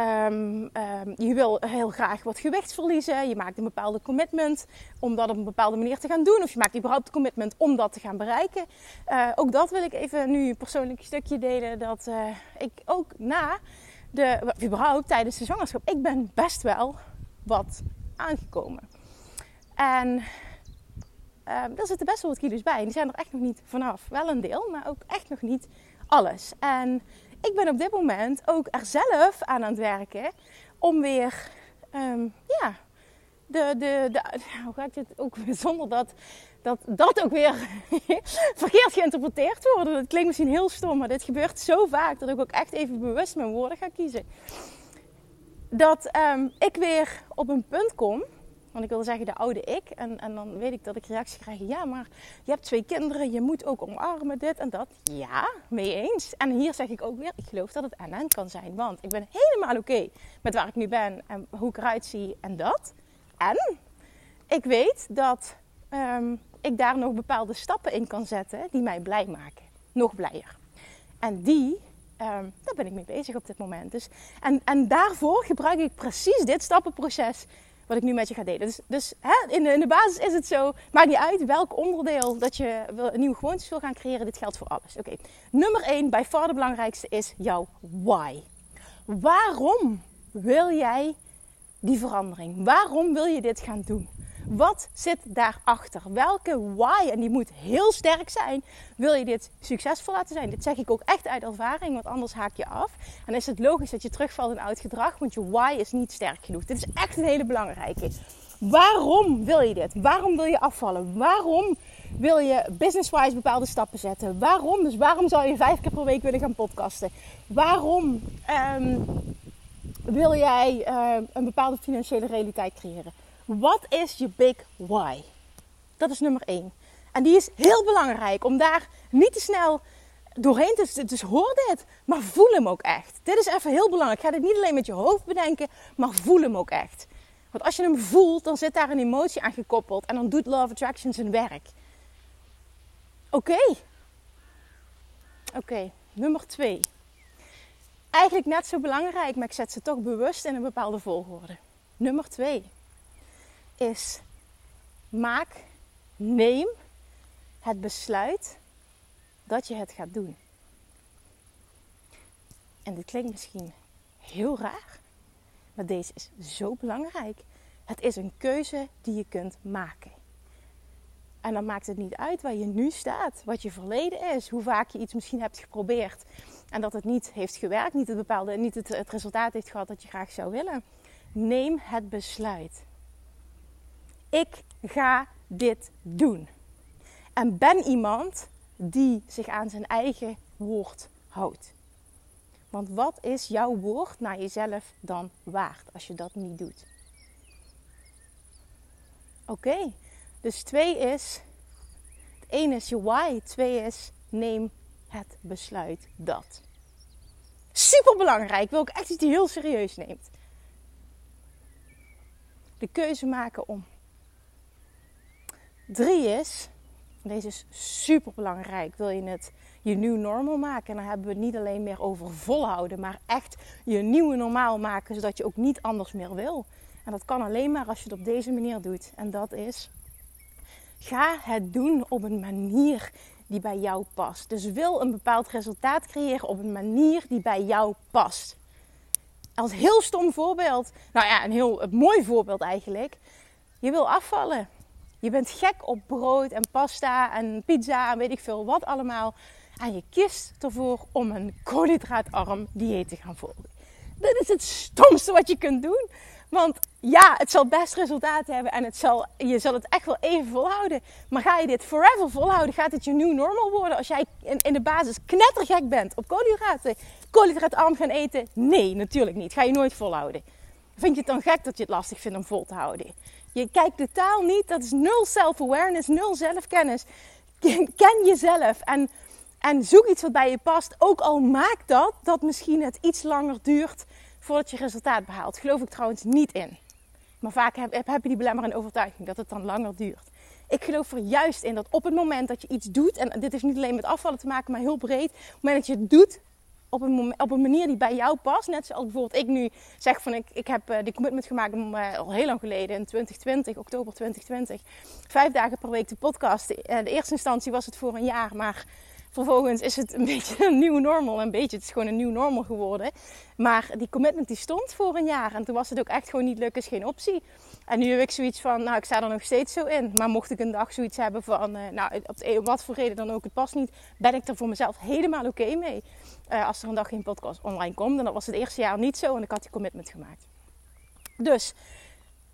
um, 0.62 1.14
je 1.16 1.34
wil 1.34 1.60
heel 1.66 1.90
graag 1.90 2.22
wat 2.22 2.38
gewicht 2.38 2.74
verliezen. 2.74 3.28
Je 3.28 3.36
maakt 3.36 3.58
een 3.58 3.64
bepaalde 3.64 4.00
commitment 4.02 4.66
om 5.00 5.16
dat 5.16 5.30
op 5.30 5.36
een 5.36 5.44
bepaalde 5.44 5.76
manier 5.76 5.98
te 5.98 6.08
gaan 6.08 6.24
doen. 6.24 6.42
Of 6.42 6.50
je 6.50 6.58
maakt 6.58 6.76
überhaupt 6.76 7.06
een 7.06 7.12
commitment 7.12 7.54
om 7.56 7.76
dat 7.76 7.92
te 7.92 8.00
gaan 8.00 8.16
bereiken. 8.16 8.64
Uh, 9.08 9.28
ook 9.34 9.52
dat 9.52 9.70
wil 9.70 9.82
ik 9.82 9.92
even 9.92 10.30
nu 10.30 10.48
een 10.48 10.56
persoonlijk 10.56 11.02
stukje 11.02 11.38
delen. 11.38 11.78
Dat 11.78 12.06
uh, 12.08 12.26
ik 12.58 12.72
ook 12.84 13.06
na 13.16 13.58
de, 14.10 14.54
überhaupt 14.62 15.08
tijdens 15.08 15.38
de 15.38 15.44
zwangerschap, 15.44 15.88
ik 15.88 16.02
ben 16.02 16.30
best 16.34 16.62
wel 16.62 16.94
wat 17.42 17.82
aangekomen. 18.16 18.88
En 19.74 20.08
uh, 20.16 20.24
daar 21.44 21.86
zitten 21.86 22.06
best 22.06 22.22
wel 22.22 22.30
wat 22.30 22.40
kilo's 22.40 22.62
bij. 22.62 22.82
Die 22.82 22.92
zijn 22.92 23.08
er 23.08 23.14
echt 23.14 23.32
nog 23.32 23.42
niet 23.42 23.60
vanaf. 23.64 24.06
Wel 24.08 24.28
een 24.28 24.40
deel, 24.40 24.68
maar 24.70 24.88
ook 24.88 25.02
echt 25.06 25.28
nog 25.28 25.40
niet 25.40 25.68
alles. 26.08 26.52
En 26.58 27.02
ik 27.40 27.52
ben 27.54 27.68
op 27.68 27.78
dit 27.78 27.90
moment 27.90 28.42
ook 28.44 28.66
er 28.70 28.86
zelf 28.86 29.36
aan 29.40 29.64
aan 29.64 29.70
het 29.70 29.78
werken 29.78 30.30
om 30.78 31.00
weer, 31.00 31.50
um, 31.94 32.34
ja, 32.46 32.74
de, 33.46 33.74
de, 33.78 34.08
de, 34.12 34.22
hoe 34.64 34.74
ga 34.74 34.84
ik 34.84 34.94
dit 34.94 35.12
ook 35.16 35.36
zonder 35.50 35.88
dat 35.88 36.12
dat, 36.62 36.78
dat 36.86 37.22
ook 37.24 37.30
weer 37.30 37.54
verkeerd 38.62 38.92
geïnterpreteerd 38.92 39.70
wordt. 39.74 39.90
Dat 39.90 40.06
klinkt 40.06 40.26
misschien 40.26 40.48
heel 40.48 40.68
stom, 40.68 40.98
maar 40.98 41.08
dit 41.08 41.22
gebeurt 41.22 41.60
zo 41.60 41.86
vaak 41.86 42.18
dat 42.18 42.28
ik 42.28 42.40
ook 42.40 42.50
echt 42.50 42.72
even 42.72 43.00
bewust 43.00 43.36
mijn 43.36 43.52
woorden 43.52 43.78
ga 43.78 43.88
kiezen. 43.88 44.26
Dat 45.70 46.16
um, 46.32 46.52
ik 46.58 46.76
weer 46.76 47.22
op 47.34 47.48
een 47.48 47.64
punt 47.68 47.94
kom 47.94 48.24
want 48.78 48.90
ik 48.90 48.96
wilde 48.96 49.10
zeggen 49.10 49.26
de 49.26 49.34
oude 49.34 49.60
ik. 49.60 49.90
En, 49.90 50.18
en 50.18 50.34
dan 50.34 50.58
weet 50.58 50.72
ik 50.72 50.84
dat 50.84 50.96
ik 50.96 51.06
reactie 51.06 51.38
krijg. 51.38 51.58
Ja, 51.58 51.84
maar 51.84 52.08
je 52.44 52.50
hebt 52.50 52.62
twee 52.62 52.82
kinderen. 52.82 53.32
Je 53.32 53.40
moet 53.40 53.64
ook 53.64 53.82
omarmen 53.82 54.38
dit 54.38 54.58
en 54.58 54.70
dat. 54.70 54.88
Ja, 55.02 55.50
mee 55.68 55.94
eens. 55.94 56.36
En 56.36 56.58
hier 56.58 56.74
zeg 56.74 56.88
ik 56.88 57.02
ook 57.02 57.18
weer. 57.18 57.32
Ik 57.36 57.44
geloof 57.48 57.72
dat 57.72 57.82
het 57.82 57.94
en 57.96 58.28
kan 58.28 58.50
zijn. 58.50 58.74
Want 58.74 58.98
ik 59.02 59.08
ben 59.08 59.28
helemaal 59.30 59.76
oké 59.76 60.08
met 60.42 60.54
waar 60.54 60.68
ik 60.68 60.74
nu 60.74 60.88
ben. 60.88 61.22
En 61.26 61.46
hoe 61.50 61.68
ik 61.68 61.76
eruit 61.78 62.04
zie 62.04 62.36
en 62.40 62.56
dat. 62.56 62.94
En 63.36 63.76
ik 64.46 64.64
weet 64.64 65.06
dat 65.10 65.56
um, 65.90 66.40
ik 66.60 66.78
daar 66.78 66.98
nog 66.98 67.12
bepaalde 67.12 67.54
stappen 67.54 67.92
in 67.92 68.06
kan 68.06 68.26
zetten. 68.26 68.68
Die 68.70 68.82
mij 68.82 69.00
blij 69.00 69.26
maken. 69.26 69.64
Nog 69.92 70.14
blijer. 70.14 70.56
En 71.18 71.42
die 71.42 71.80
Um, 72.22 72.52
daar 72.64 72.74
ben 72.74 72.86
ik 72.86 72.92
mee 72.92 73.04
bezig 73.04 73.34
op 73.34 73.46
dit 73.46 73.58
moment. 73.58 73.92
Dus, 73.92 74.08
en, 74.40 74.60
en 74.64 74.88
daarvoor 74.88 75.44
gebruik 75.44 75.78
ik 75.78 75.94
precies 75.94 76.44
dit 76.44 76.62
stappenproces 76.62 77.46
wat 77.88 77.96
ik 77.96 78.02
nu 78.02 78.12
met 78.12 78.28
je 78.28 78.34
ga 78.34 78.44
delen. 78.44 78.66
Dus, 78.66 78.80
dus 78.86 79.14
hè, 79.20 79.54
in, 79.54 79.62
de, 79.62 79.72
in 79.72 79.80
de 79.80 79.86
basis 79.86 80.16
is 80.16 80.32
het 80.32 80.46
zo, 80.46 80.72
maakt 80.92 81.08
niet 81.08 81.16
uit 81.16 81.44
welk 81.44 81.76
onderdeel 81.76 82.38
dat 82.38 82.56
je 82.56 82.84
een 83.12 83.20
nieuwe 83.20 83.36
gewoontes 83.36 83.68
wil 83.68 83.80
gaan 83.80 83.94
creëren. 83.94 84.26
Dit 84.26 84.38
geldt 84.38 84.56
voor 84.58 84.66
alles. 84.66 84.96
Oké, 84.96 85.16
nummer 85.50 85.82
1, 85.82 86.10
bij 86.10 86.24
far 86.24 86.46
de 86.46 86.54
belangrijkste 86.54 87.06
is 87.10 87.34
jouw 87.36 87.68
why. 87.80 88.42
Waarom 89.04 90.02
wil 90.30 90.72
jij 90.72 91.14
die 91.80 91.98
verandering? 91.98 92.64
Waarom 92.64 93.14
wil 93.14 93.24
je 93.24 93.40
dit 93.40 93.60
gaan 93.60 93.82
doen? 93.84 94.08
Wat 94.50 94.88
zit 94.92 95.18
daarachter? 95.24 96.02
Welke 96.04 96.74
why, 96.74 97.08
en 97.10 97.20
die 97.20 97.30
moet 97.30 97.50
heel 97.52 97.92
sterk 97.92 98.28
zijn, 98.28 98.62
wil 98.96 99.14
je 99.14 99.24
dit 99.24 99.50
succesvol 99.60 100.14
laten 100.14 100.34
zijn? 100.34 100.50
Dit 100.50 100.62
zeg 100.62 100.76
ik 100.76 100.90
ook 100.90 101.02
echt 101.04 101.28
uit 101.28 101.42
ervaring, 101.42 101.92
want 101.92 102.06
anders 102.06 102.32
haak 102.32 102.56
je 102.56 102.66
af. 102.66 102.90
En 103.26 103.34
is 103.34 103.46
het 103.46 103.58
logisch 103.58 103.90
dat 103.90 104.02
je 104.02 104.10
terugvalt 104.10 104.50
in 104.52 104.60
oud 104.60 104.80
gedrag, 104.80 105.18
want 105.18 105.34
je 105.34 105.50
why 105.50 105.76
is 105.78 105.92
niet 105.92 106.12
sterk 106.12 106.38
genoeg. 106.44 106.64
Dit 106.64 106.76
is 106.76 106.86
echt 106.94 107.16
een 107.16 107.24
hele 107.24 107.44
belangrijke. 107.44 108.10
Waarom 108.58 109.44
wil 109.44 109.60
je 109.60 109.74
dit? 109.74 109.92
Waarom 109.94 110.36
wil 110.36 110.44
je 110.44 110.60
afvallen? 110.60 111.18
Waarom 111.18 111.76
wil 112.18 112.38
je 112.38 112.64
business-wise 112.70 113.34
bepaalde 113.34 113.66
stappen 113.66 113.98
zetten? 113.98 114.38
Waarom? 114.38 114.84
Dus 114.84 114.96
waarom 114.96 115.28
zou 115.28 115.48
je 115.48 115.56
vijf 115.56 115.80
keer 115.80 115.92
per 115.92 116.04
week 116.04 116.22
willen 116.22 116.40
gaan 116.40 116.54
podcasten? 116.54 117.10
Waarom 117.46 118.22
um, 118.76 119.04
wil 120.02 120.34
jij 120.34 120.84
uh, 120.88 121.26
een 121.32 121.44
bepaalde 121.44 121.76
financiële 121.80 122.26
realiteit 122.26 122.72
creëren? 122.74 123.12
Wat 123.48 123.86
is 123.88 124.16
je 124.16 124.28
big 124.36 124.56
why? 124.76 125.22
Dat 125.96 126.10
is 126.10 126.20
nummer 126.20 126.42
één. 126.44 126.72
En 127.12 127.22
die 127.22 127.36
is 127.36 127.48
heel 127.54 127.84
belangrijk 127.84 128.44
om 128.44 128.58
daar 128.58 128.88
niet 129.10 129.32
te 129.32 129.40
snel 129.40 129.80
doorheen 130.34 130.74
te... 130.74 131.04
Dus 131.04 131.20
hoor 131.20 131.62
dit, 131.68 131.84
maar 132.04 132.20
voel 132.20 132.50
hem 132.50 132.68
ook 132.68 132.82
echt. 132.82 133.20
Dit 133.22 133.38
is 133.38 133.46
even 133.46 133.70
heel 133.70 133.90
belangrijk. 133.90 134.20
Ga 134.20 134.30
dit 134.30 134.42
niet 134.42 134.56
alleen 134.56 134.74
met 134.74 134.86
je 134.86 134.92
hoofd 134.92 135.24
bedenken, 135.24 135.68
maar 135.96 136.12
voel 136.12 136.40
hem 136.40 136.56
ook 136.56 136.70
echt. 136.70 137.06
Want 137.50 137.64
als 137.64 137.76
je 137.76 137.82
hem 137.82 137.98
voelt, 137.98 138.44
dan 138.44 138.56
zit 138.56 138.74
daar 138.74 138.90
een 138.90 138.98
emotie 138.98 139.42
aan 139.42 139.52
gekoppeld. 139.52 140.06
En 140.06 140.14
dan 140.14 140.28
doet 140.28 140.46
Love 140.46 140.72
Attraction 140.72 141.12
zijn 141.12 141.30
werk. 141.30 141.68
Oké. 143.30 143.74
Oké, 145.56 145.90
nummer 146.12 146.46
twee. 146.46 146.80
Eigenlijk 148.10 148.46
net 148.46 148.66
zo 148.66 148.78
belangrijk, 148.78 149.36
maar 149.36 149.46
ik 149.46 149.52
zet 149.52 149.72
ze 149.72 149.82
toch 149.82 149.98
bewust 149.98 150.44
in 150.44 150.54
een 150.54 150.62
bepaalde 150.62 150.98
volgorde. 150.98 151.56
Nummer 151.96 152.28
twee 152.28 152.64
is 153.78 154.20
maak, 155.08 155.64
neem 156.16 156.68
het 157.60 157.80
besluit 157.80 158.58
dat 159.44 159.68
je 159.68 159.74
het 159.74 159.92
gaat 159.92 160.14
doen. 160.14 160.36
En 162.82 162.94
dit 162.94 163.04
klinkt 163.04 163.30
misschien 163.30 163.72
heel 164.20 164.58
raar, 164.58 164.98
maar 165.74 165.86
deze 165.86 166.12
is 166.14 166.56
zo 166.56 166.76
belangrijk. 166.80 167.38
Het 167.84 168.00
is 168.00 168.16
een 168.16 168.32
keuze 168.36 168.88
die 169.02 169.14
je 169.14 169.24
kunt 169.28 169.56
maken. 169.60 170.10
En 171.40 171.52
dan 171.52 171.64
maakt 171.64 171.86
het 171.86 171.96
niet 171.96 172.14
uit 172.14 172.42
waar 172.42 172.54
je 172.54 172.66
nu 172.66 172.90
staat, 172.90 173.42
wat 173.44 173.62
je 173.62 173.72
verleden 173.72 174.34
is, 174.34 174.48
hoe 174.48 174.62
vaak 174.62 174.90
je 174.90 174.98
iets 174.98 175.14
misschien 175.14 175.40
hebt 175.40 175.58
geprobeerd 175.58 176.24
en 176.70 176.80
dat 176.80 176.92
het 176.92 177.04
niet 177.04 177.30
heeft 177.32 177.56
gewerkt, 177.56 177.94
niet 177.94 178.08
het 178.08 178.16
bepaalde, 178.16 178.56
niet 178.56 178.74
het, 178.74 178.88
het 178.88 179.10
resultaat 179.10 179.52
heeft 179.52 179.70
gehad 179.70 179.88
dat 179.88 180.02
je 180.02 180.08
graag 180.08 180.30
zou 180.30 180.50
willen. 180.50 180.82
Neem 181.32 181.78
het 181.80 182.08
besluit 182.08 182.82
ik 184.28 184.62
ga 184.82 185.28
dit 185.46 185.90
doen. 186.02 186.48
En 187.32 187.58
ben 187.58 187.84
iemand 187.84 188.48
die 188.76 189.22
zich 189.26 189.46
aan 189.46 189.70
zijn 189.70 189.86
eigen 189.86 190.36
woord 190.56 191.08
houdt. 191.28 191.72
Want 192.70 192.88
wat 192.88 193.18
is 193.20 193.46
jouw 193.46 193.76
woord 193.76 194.20
naar 194.20 194.38
jezelf 194.38 194.92
dan 195.00 195.30
waard 195.42 195.92
als 195.92 196.06
je 196.06 196.14
dat 196.14 196.34
niet 196.34 196.58
doet? 196.58 196.84
Oké, 199.46 199.92
dus 200.40 200.62
twee 200.62 200.98
is, 200.98 201.40
het 202.40 202.48
één 202.48 202.72
is 202.72 202.88
je 202.88 203.02
why, 203.02 203.40
twee 203.40 203.80
is 203.80 204.12
neem 204.28 204.70
het 205.08 205.36
besluit 205.40 206.08
dat. 206.16 206.60
Super 207.72 208.16
belangrijk, 208.16 208.70
wil 208.70 208.80
ik 208.80 208.88
echt 208.88 209.10
iets 209.10 209.18
die 209.18 209.28
heel 209.28 209.48
serieus 209.48 209.96
neemt. 209.96 210.30
De 212.78 212.88
keuze 212.88 213.26
maken 213.26 213.68
om 213.68 213.84
Drie 215.92 216.28
is, 216.28 216.68
deze 217.22 217.46
is 217.46 217.64
super 217.70 218.32
belangrijk, 218.34 218.96
wil 218.96 219.08
je 219.08 219.22
het 219.22 219.52
je 219.82 219.94
nieuw 219.94 220.16
normal 220.16 220.56
maken. 220.56 220.86
En 220.86 220.94
dan 220.94 221.04
hebben 221.04 221.26
we 221.26 221.32
het 221.32 221.42
niet 221.42 221.56
alleen 221.56 221.82
meer 221.82 222.02
over 222.02 222.30
volhouden, 222.30 223.00
maar 223.00 223.18
echt 223.26 223.56
je 223.84 223.98
nieuwe 223.98 224.36
normaal 224.36 224.78
maken, 224.78 225.14
zodat 225.14 225.36
je 225.36 225.44
ook 225.44 225.56
niet 225.56 225.82
anders 225.82 226.12
meer 226.12 226.34
wil. 226.34 226.64
En 227.04 227.12
dat 227.12 227.24
kan 227.24 227.42
alleen 227.42 227.72
maar 227.72 227.86
als 227.86 228.02
je 228.02 228.10
het 228.10 228.18
op 228.18 228.24
deze 228.24 228.50
manier 228.50 228.80
doet. 228.80 229.12
En 229.14 229.30
dat 229.30 229.52
is, 229.52 229.90
ga 230.98 231.36
het 231.40 231.72
doen 231.72 232.04
op 232.08 232.22
een 232.22 232.40
manier 232.40 233.10
die 233.46 233.60
bij 233.60 233.78
jou 233.78 234.04
past. 234.14 234.48
Dus 234.48 234.64
wil 234.64 235.00
een 235.00 235.10
bepaald 235.10 235.48
resultaat 235.48 236.06
creëren 236.06 236.48
op 236.48 236.58
een 236.58 236.72
manier 236.72 237.24
die 237.28 237.40
bij 237.40 237.62
jou 237.62 237.94
past. 238.10 238.56
Als 239.54 239.72
heel 239.72 240.02
stom 240.02 240.32
voorbeeld, 240.32 240.90
nou 241.12 241.26
ja, 241.26 241.44
een 241.44 241.52
heel 241.52 241.82
mooi 241.90 242.24
voorbeeld 242.24 242.60
eigenlijk. 242.60 243.16
Je 243.78 243.90
wil 243.90 244.10
afvallen. 244.10 244.68
Je 245.20 245.30
bent 245.30 245.50
gek 245.50 245.74
op 245.80 245.98
brood 246.06 246.50
en 246.50 246.64
pasta 246.70 247.36
en 247.36 247.62
pizza 247.66 248.12
en 248.12 248.18
weet 248.18 248.30
ik 248.30 248.40
veel 248.40 248.64
wat 248.64 248.84
allemaal. 248.84 249.34
En 249.80 249.94
je 249.94 250.02
kiest 250.10 250.52
ervoor 250.58 250.98
om 251.12 251.30
een 251.30 251.54
koolhydraatarm 251.62 252.66
dieet 252.72 253.08
te 253.08 253.16
gaan 253.16 253.36
volgen. 253.36 253.64
Dit 254.18 254.38
is 254.40 254.48
het 254.48 254.62
stomste 254.62 255.32
wat 255.32 255.48
je 255.48 255.58
kunt 255.58 255.82
doen. 255.82 256.08
Want 256.48 256.78
ja, 257.00 257.34
het 257.36 257.50
zal 257.50 257.66
best 257.66 257.94
resultaat 257.94 258.46
hebben 258.46 258.72
en 258.72 258.84
het 258.84 258.96
zal, 258.96 259.26
je 259.36 259.58
zal 259.58 259.72
het 259.72 259.88
echt 259.88 260.06
wel 260.06 260.16
even 260.20 260.48
volhouden. 260.48 261.00
Maar 261.28 261.42
ga 261.42 261.58
je 261.58 261.66
dit 261.66 261.84
forever 261.84 262.30
volhouden, 262.30 262.74
gaat 262.74 262.92
het 262.92 263.04
je 263.04 263.12
nieuw 263.12 263.32
normal 263.32 263.70
worden 263.70 263.96
als 263.96 264.08
jij 264.08 264.24
in, 264.42 264.58
in 264.58 264.72
de 264.72 264.80
basis 264.80 265.16
knettergek 265.26 265.88
bent 265.88 266.14
op 266.16 266.28
koolhydraten. 266.28 266.94
Koolhydraatarm 267.30 267.96
gaan 267.96 268.10
eten? 268.10 268.48
Nee, 268.52 268.94
natuurlijk 268.94 269.36
niet. 269.36 269.52
Ga 269.52 269.62
je 269.62 269.72
nooit 269.72 269.94
volhouden. 269.94 270.42
Vind 270.96 271.14
je 271.14 271.20
het 271.20 271.30
dan 271.30 271.42
gek 271.42 271.64
dat 271.64 271.76
je 271.76 271.82
het 271.82 271.92
lastig 271.92 272.20
vindt 272.20 272.36
om 272.36 272.44
vol 272.44 272.64
te 272.64 272.74
houden? 272.74 273.12
Je 273.58 273.68
kijkt 273.68 273.96
totaal 273.96 274.42
niet, 274.42 274.68
dat 274.68 274.82
is 274.82 274.90
nul 274.90 275.24
self-awareness, 275.24 276.08
nul 276.08 276.34
zelfkennis. 276.34 277.04
Ken 277.96 278.24
jezelf 278.24 278.80
en, 278.80 279.10
en 279.58 279.84
zoek 279.84 280.06
iets 280.06 280.22
wat 280.22 280.32
bij 280.32 280.50
je 280.50 280.58
past. 280.58 280.94
Ook 280.98 281.20
al 281.20 281.38
maakt 281.38 281.82
dat 281.88 282.14
dat 282.22 282.42
misschien 282.42 282.82
het 282.82 282.98
iets 283.00 283.22
langer 283.22 283.58
duurt 283.62 284.04
voordat 284.38 284.70
je 284.70 284.76
resultaat 284.76 285.26
behaalt. 285.26 285.58
Geloof 285.58 285.80
ik 285.80 285.88
trouwens 285.88 286.22
niet 286.22 286.52
in. 286.52 286.76
Maar 287.38 287.52
vaak 287.52 287.76
heb, 287.76 287.92
heb 287.92 288.22
je 288.22 288.28
die 288.28 288.36
belemmerende 288.36 288.76
overtuiging 288.76 289.26
dat 289.26 289.36
het 289.36 289.48
dan 289.48 289.64
langer 289.64 289.96
duurt. 289.96 290.26
Ik 290.68 290.84
geloof 290.84 291.12
er 291.12 291.18
juist 291.18 291.62
in 291.62 291.74
dat 291.74 291.86
op 291.90 292.04
het 292.04 292.14
moment 292.14 292.48
dat 292.48 292.62
je 292.62 292.68
iets 292.68 292.86
doet, 292.86 293.16
en 293.16 293.40
dit 293.40 293.54
is 293.54 293.62
niet 293.62 293.76
alleen 293.76 293.94
met 293.94 294.04
afvallen 294.04 294.38
te 294.38 294.46
maken, 294.46 294.72
maar 294.72 294.80
heel 294.80 294.96
breed. 294.96 295.30
Op 295.30 295.36
het 295.36 295.62
moment 295.62 295.86
dat 295.86 295.96
je 295.96 296.02
het 296.02 296.10
doet 296.10 296.40
op 296.88 297.02
een, 297.02 297.34
op 297.36 297.50
een 297.50 297.60
manier 297.60 297.86
die 297.86 297.96
bij 297.96 298.14
jou 298.14 298.36
past. 298.42 298.68
Net 298.68 298.86
zoals 298.86 299.02
bijvoorbeeld 299.02 299.42
ik 299.42 299.46
nu 299.46 299.68
zeg 299.98 300.22
van 300.22 300.34
ik, 300.34 300.46
ik 300.52 300.66
heb 300.66 300.90
uh, 300.90 300.96
die 301.04 301.12
commitment 301.12 301.46
gemaakt 301.46 301.72
om, 301.72 301.94
uh, 301.94 302.18
al 302.18 302.32
heel 302.32 302.46
lang 302.46 302.60
geleden, 302.60 302.96
in 302.96 303.04
2020, 303.04 303.76
oktober 303.76 304.14
2020. 304.14 304.80
Vijf 305.28 305.52
dagen 305.52 305.78
per 305.78 305.90
week 305.90 306.08
de 306.08 306.16
podcast. 306.16 306.70
Uh, 306.70 306.76
de 307.04 307.10
eerste 307.10 307.32
instantie 307.32 307.72
was 307.72 307.86
het 307.86 307.96
voor 307.96 308.14
een 308.14 308.24
jaar, 308.24 308.56
maar 308.56 308.84
Vervolgens 309.30 309.80
is 309.80 309.96
het 309.96 310.14
een 310.14 310.24
beetje 310.34 310.66
een 310.66 310.78
nieuw 310.78 310.98
normal. 310.98 311.40
Een 311.40 311.50
beetje, 311.50 311.76
het 311.76 311.84
is 311.84 311.92
gewoon 311.92 312.08
een 312.08 312.16
nieuw 312.16 312.30
normal 312.30 312.62
geworden. 312.62 313.10
Maar 313.56 313.90
die 313.98 314.08
commitment 314.08 314.48
die 314.48 314.56
stond 314.56 314.92
voor 314.92 315.16
een 315.16 315.24
jaar. 315.24 315.54
En 315.54 315.64
toen 315.64 315.74
was 315.74 315.90
het 315.90 315.98
ook 315.98 316.08
echt 316.08 316.30
gewoon 316.30 316.44
niet 316.44 316.58
lukken, 316.58 316.82
is 316.82 316.88
geen 316.88 317.06
optie. 317.06 317.42
En 317.86 317.98
nu 317.98 318.10
heb 318.10 318.20
ik 318.20 318.30
zoiets 318.30 318.60
van, 318.60 318.82
nou 318.82 318.96
ik 318.96 319.04
sta 319.04 319.22
er 319.22 319.28
nog 319.28 319.42
steeds 319.42 319.72
zo 319.72 319.84
in. 319.84 320.10
Maar 320.14 320.28
mocht 320.28 320.50
ik 320.50 320.58
een 320.58 320.70
dag 320.70 320.92
zoiets 320.92 321.16
hebben 321.16 321.42
van, 321.42 321.76
uh, 321.76 321.88
nou 321.88 322.22
op 322.58 322.66
wat 322.66 322.84
voor 322.84 322.94
reden 322.94 323.16
dan 323.16 323.30
ook, 323.30 323.44
het 323.44 323.52
past 323.52 323.74
niet. 323.74 323.90
Ben 324.18 324.34
ik 324.34 324.48
er 324.48 324.56
voor 324.56 324.68
mezelf 324.68 324.98
helemaal 324.98 325.46
oké 325.46 325.74
mee. 325.74 326.02
Uh, 326.52 326.66
als 326.66 326.82
er 326.82 326.88
een 326.88 326.94
dag 326.94 327.08
geen 327.08 327.22
podcast 327.22 327.60
online 327.62 327.94
komt. 327.94 328.18
En 328.18 328.24
dat 328.24 328.34
was 328.34 328.46
het 328.46 328.54
eerste 328.54 328.80
jaar 328.80 328.98
niet 328.98 329.16
zo. 329.16 329.36
En 329.36 329.42
ik 329.42 329.50
had 329.50 329.62
die 329.62 329.70
commitment 329.70 330.08
gemaakt. 330.10 330.46
Dus, 331.36 331.74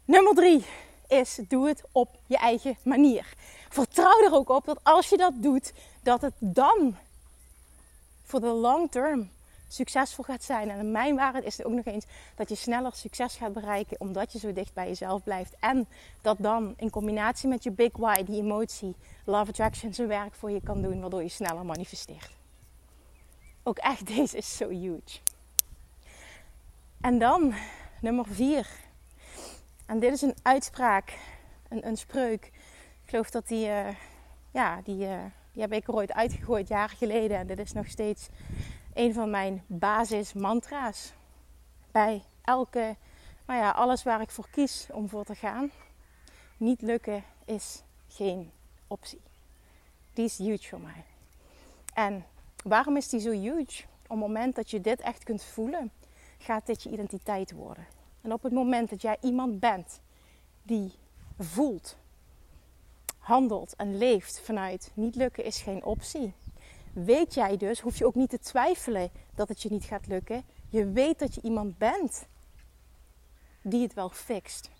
nummer 0.04 0.34
drie 0.34 0.64
is, 1.08 1.40
doe 1.48 1.68
het 1.68 1.82
op 1.92 2.08
je 2.26 2.36
eigen 2.36 2.76
manier. 2.82 3.34
Vertrouw 3.74 4.24
er 4.24 4.32
ook 4.32 4.48
op 4.48 4.64
dat 4.64 4.78
als 4.82 5.08
je 5.08 5.16
dat 5.16 5.32
doet, 5.36 5.72
dat 6.02 6.20
het 6.20 6.34
dan 6.38 6.96
voor 8.22 8.40
de 8.40 8.46
long 8.46 8.90
term 8.90 9.30
succesvol 9.68 10.24
gaat 10.24 10.42
zijn. 10.42 10.70
En 10.70 10.92
mijn 10.92 11.16
waarheid 11.16 11.44
is 11.44 11.64
ook 11.64 11.72
nog 11.72 11.84
eens 11.84 12.04
dat 12.34 12.48
je 12.48 12.54
sneller 12.54 12.92
succes 12.92 13.36
gaat 13.36 13.52
bereiken 13.52 14.00
omdat 14.00 14.32
je 14.32 14.38
zo 14.38 14.52
dicht 14.52 14.74
bij 14.74 14.86
jezelf 14.86 15.22
blijft. 15.22 15.54
En 15.60 15.86
dat 16.20 16.36
dan 16.40 16.74
in 16.76 16.90
combinatie 16.90 17.48
met 17.48 17.62
je 17.62 17.70
big 17.70 17.96
why, 17.96 18.22
die 18.22 18.40
emotie, 18.40 18.94
love 19.24 19.50
attraction, 19.50 19.94
zijn 19.94 20.08
werk 20.08 20.34
voor 20.34 20.50
je 20.50 20.60
kan 20.60 20.82
doen, 20.82 21.00
waardoor 21.00 21.22
je 21.22 21.28
sneller 21.28 21.64
manifesteert. 21.64 22.30
Ook 23.62 23.78
echt, 23.78 24.06
deze 24.16 24.36
is 24.36 24.56
zo 24.56 24.68
huge. 24.68 25.18
En 27.00 27.18
dan 27.18 27.54
nummer 28.00 28.26
vier. 28.26 28.68
En 29.86 29.98
dit 29.98 30.12
is 30.12 30.22
een 30.22 30.36
uitspraak, 30.42 31.18
een, 31.68 31.86
een 31.86 31.96
spreuk. 31.96 32.52
Geloof 33.14 33.30
dat 33.30 33.48
die, 33.48 33.66
uh, 33.66 33.88
ja, 34.50 34.80
die, 34.84 35.06
uh, 35.06 35.24
die 35.52 35.62
heb 35.62 35.72
ik 35.72 35.88
er 35.88 35.94
ooit 35.94 36.12
uitgegooid, 36.12 36.68
jaren 36.68 36.96
geleden. 36.96 37.38
En 37.38 37.46
dit 37.46 37.58
is 37.58 37.72
nog 37.72 37.86
steeds 37.86 38.28
een 38.94 39.14
van 39.14 39.30
mijn 39.30 39.62
basismantra's. 39.66 41.12
Bij 41.90 42.22
elke, 42.42 42.96
nou 43.46 43.60
ja, 43.60 43.70
alles 43.70 44.02
waar 44.02 44.20
ik 44.20 44.30
voor 44.30 44.48
kies 44.50 44.88
om 44.92 45.08
voor 45.08 45.24
te 45.24 45.34
gaan. 45.34 45.70
Niet 46.56 46.82
lukken 46.82 47.24
is 47.44 47.82
geen 48.08 48.50
optie. 48.86 49.20
Die 50.12 50.24
is 50.24 50.38
huge 50.38 50.68
voor 50.68 50.80
mij. 50.80 51.04
En 51.92 52.24
waarom 52.64 52.96
is 52.96 53.08
die 53.08 53.20
zo 53.20 53.30
huge? 53.30 53.82
Op 54.02 54.08
het 54.08 54.18
moment 54.18 54.54
dat 54.54 54.70
je 54.70 54.80
dit 54.80 55.00
echt 55.00 55.24
kunt 55.24 55.42
voelen, 55.42 55.90
gaat 56.38 56.66
dit 56.66 56.82
je 56.82 56.90
identiteit 56.90 57.52
worden. 57.52 57.86
En 58.20 58.32
op 58.32 58.42
het 58.42 58.52
moment 58.52 58.90
dat 58.90 59.02
jij 59.02 59.16
iemand 59.20 59.60
bent 59.60 60.00
die 60.62 60.92
voelt 61.38 61.96
handelt 63.24 63.76
en 63.76 63.98
leeft 63.98 64.40
vanuit 64.40 64.90
niet 64.94 65.14
lukken 65.14 65.44
is 65.44 65.62
geen 65.62 65.84
optie. 65.84 66.34
Weet 66.92 67.34
jij 67.34 67.56
dus, 67.56 67.80
hoef 67.80 67.98
je 67.98 68.06
ook 68.06 68.14
niet 68.14 68.30
te 68.30 68.38
twijfelen 68.38 69.10
dat 69.34 69.48
het 69.48 69.62
je 69.62 69.70
niet 69.70 69.84
gaat 69.84 70.06
lukken. 70.06 70.44
Je 70.68 70.90
weet 70.90 71.18
dat 71.18 71.34
je 71.34 71.40
iemand 71.40 71.78
bent 71.78 72.26
die 73.62 73.82
het 73.82 73.94
wel 73.94 74.08
fixt. 74.08 74.70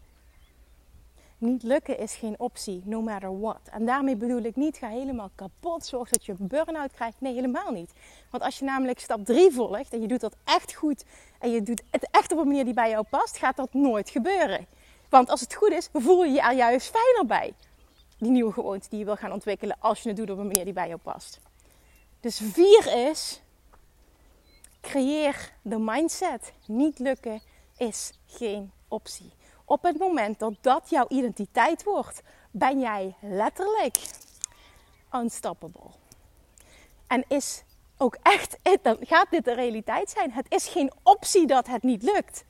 Niet 1.39 1.63
lukken 1.63 1.99
is 1.99 2.15
geen 2.15 2.39
optie, 2.39 2.83
no 2.85 3.03
matter 3.03 3.41
what. 3.41 3.61
En 3.71 3.87
daarmee 3.87 4.17
bedoel 4.17 4.43
ik 4.43 4.57
niet, 4.57 4.77
ga 4.77 4.89
helemaal 4.89 5.31
kapot, 5.35 5.87
zorg 5.87 6.09
dat 6.09 6.25
je 6.25 6.35
een 6.39 6.47
burn-out 6.47 6.93
krijgt. 6.93 7.21
Nee, 7.21 7.35
helemaal 7.35 7.71
niet. 7.71 7.93
Want 8.31 8.43
als 8.43 8.59
je 8.59 8.65
namelijk 8.65 8.99
stap 8.99 9.25
3 9.25 9.51
volgt 9.51 9.93
en 9.93 10.01
je 10.01 10.09
doet 10.09 10.21
dat 10.21 10.37
echt 10.45 10.75
goed 10.75 11.05
en 11.39 11.51
je 11.51 11.63
doet 11.63 11.83
het 11.91 12.09
echt 12.11 12.33
op 12.33 12.39
een 12.39 12.47
manier 12.47 12.65
die 12.65 12.75
bij 12.75 12.91
jou 12.91 13.05
past, 13.11 13.37
gaat 13.37 13.57
dat 13.57 13.75
nooit 13.75 14.11
gebeuren. 14.11 14.67
Want 15.09 15.29
als 15.29 15.41
het 15.41 15.55
goed 15.55 15.71
is, 15.71 15.89
voel 15.93 16.25
je 16.25 16.33
je 16.33 16.41
er 16.41 16.55
juist 16.55 16.91
fijner 16.91 17.27
bij 17.27 17.55
die 18.25 18.33
nieuwe 18.33 18.53
gewoonte 18.53 18.89
die 18.89 18.99
je 18.99 19.05
wil 19.05 19.17
gaan 19.17 19.33
ontwikkelen 19.33 19.77
als 19.79 20.03
je 20.03 20.09
het 20.09 20.17
doet 20.17 20.31
op 20.31 20.39
een 20.39 20.47
manier 20.47 20.65
die 20.65 20.73
bij 20.73 20.89
jou 20.89 21.01
past. 21.03 21.41
Dus 22.21 22.41
vier 22.53 23.09
is, 23.09 23.43
creëer 24.81 25.53
de 25.63 25.79
mindset. 25.79 26.53
Niet 26.67 26.99
lukken 26.99 27.43
is 27.77 28.13
geen 28.27 28.73
optie. 28.89 29.33
Op 29.65 29.83
het 29.83 29.99
moment 29.99 30.39
dat 30.39 30.55
dat 30.61 30.91
jouw 30.91 31.07
identiteit 31.09 31.85
wordt, 31.85 32.23
ben 32.51 32.81
jij 32.81 33.15
letterlijk 33.21 33.99
unstoppable. 35.13 35.91
En 37.07 37.25
is 37.29 37.63
ook 37.97 38.17
echt, 38.23 38.57
dan 38.83 38.97
gaat 39.01 39.31
dit 39.31 39.45
de 39.45 39.55
realiteit 39.55 40.11
zijn. 40.11 40.33
Het 40.33 40.47
is 40.49 40.69
geen 40.69 40.93
optie 41.03 41.47
dat 41.47 41.67
het 41.67 41.83
niet 41.83 42.03
lukt. 42.03 42.45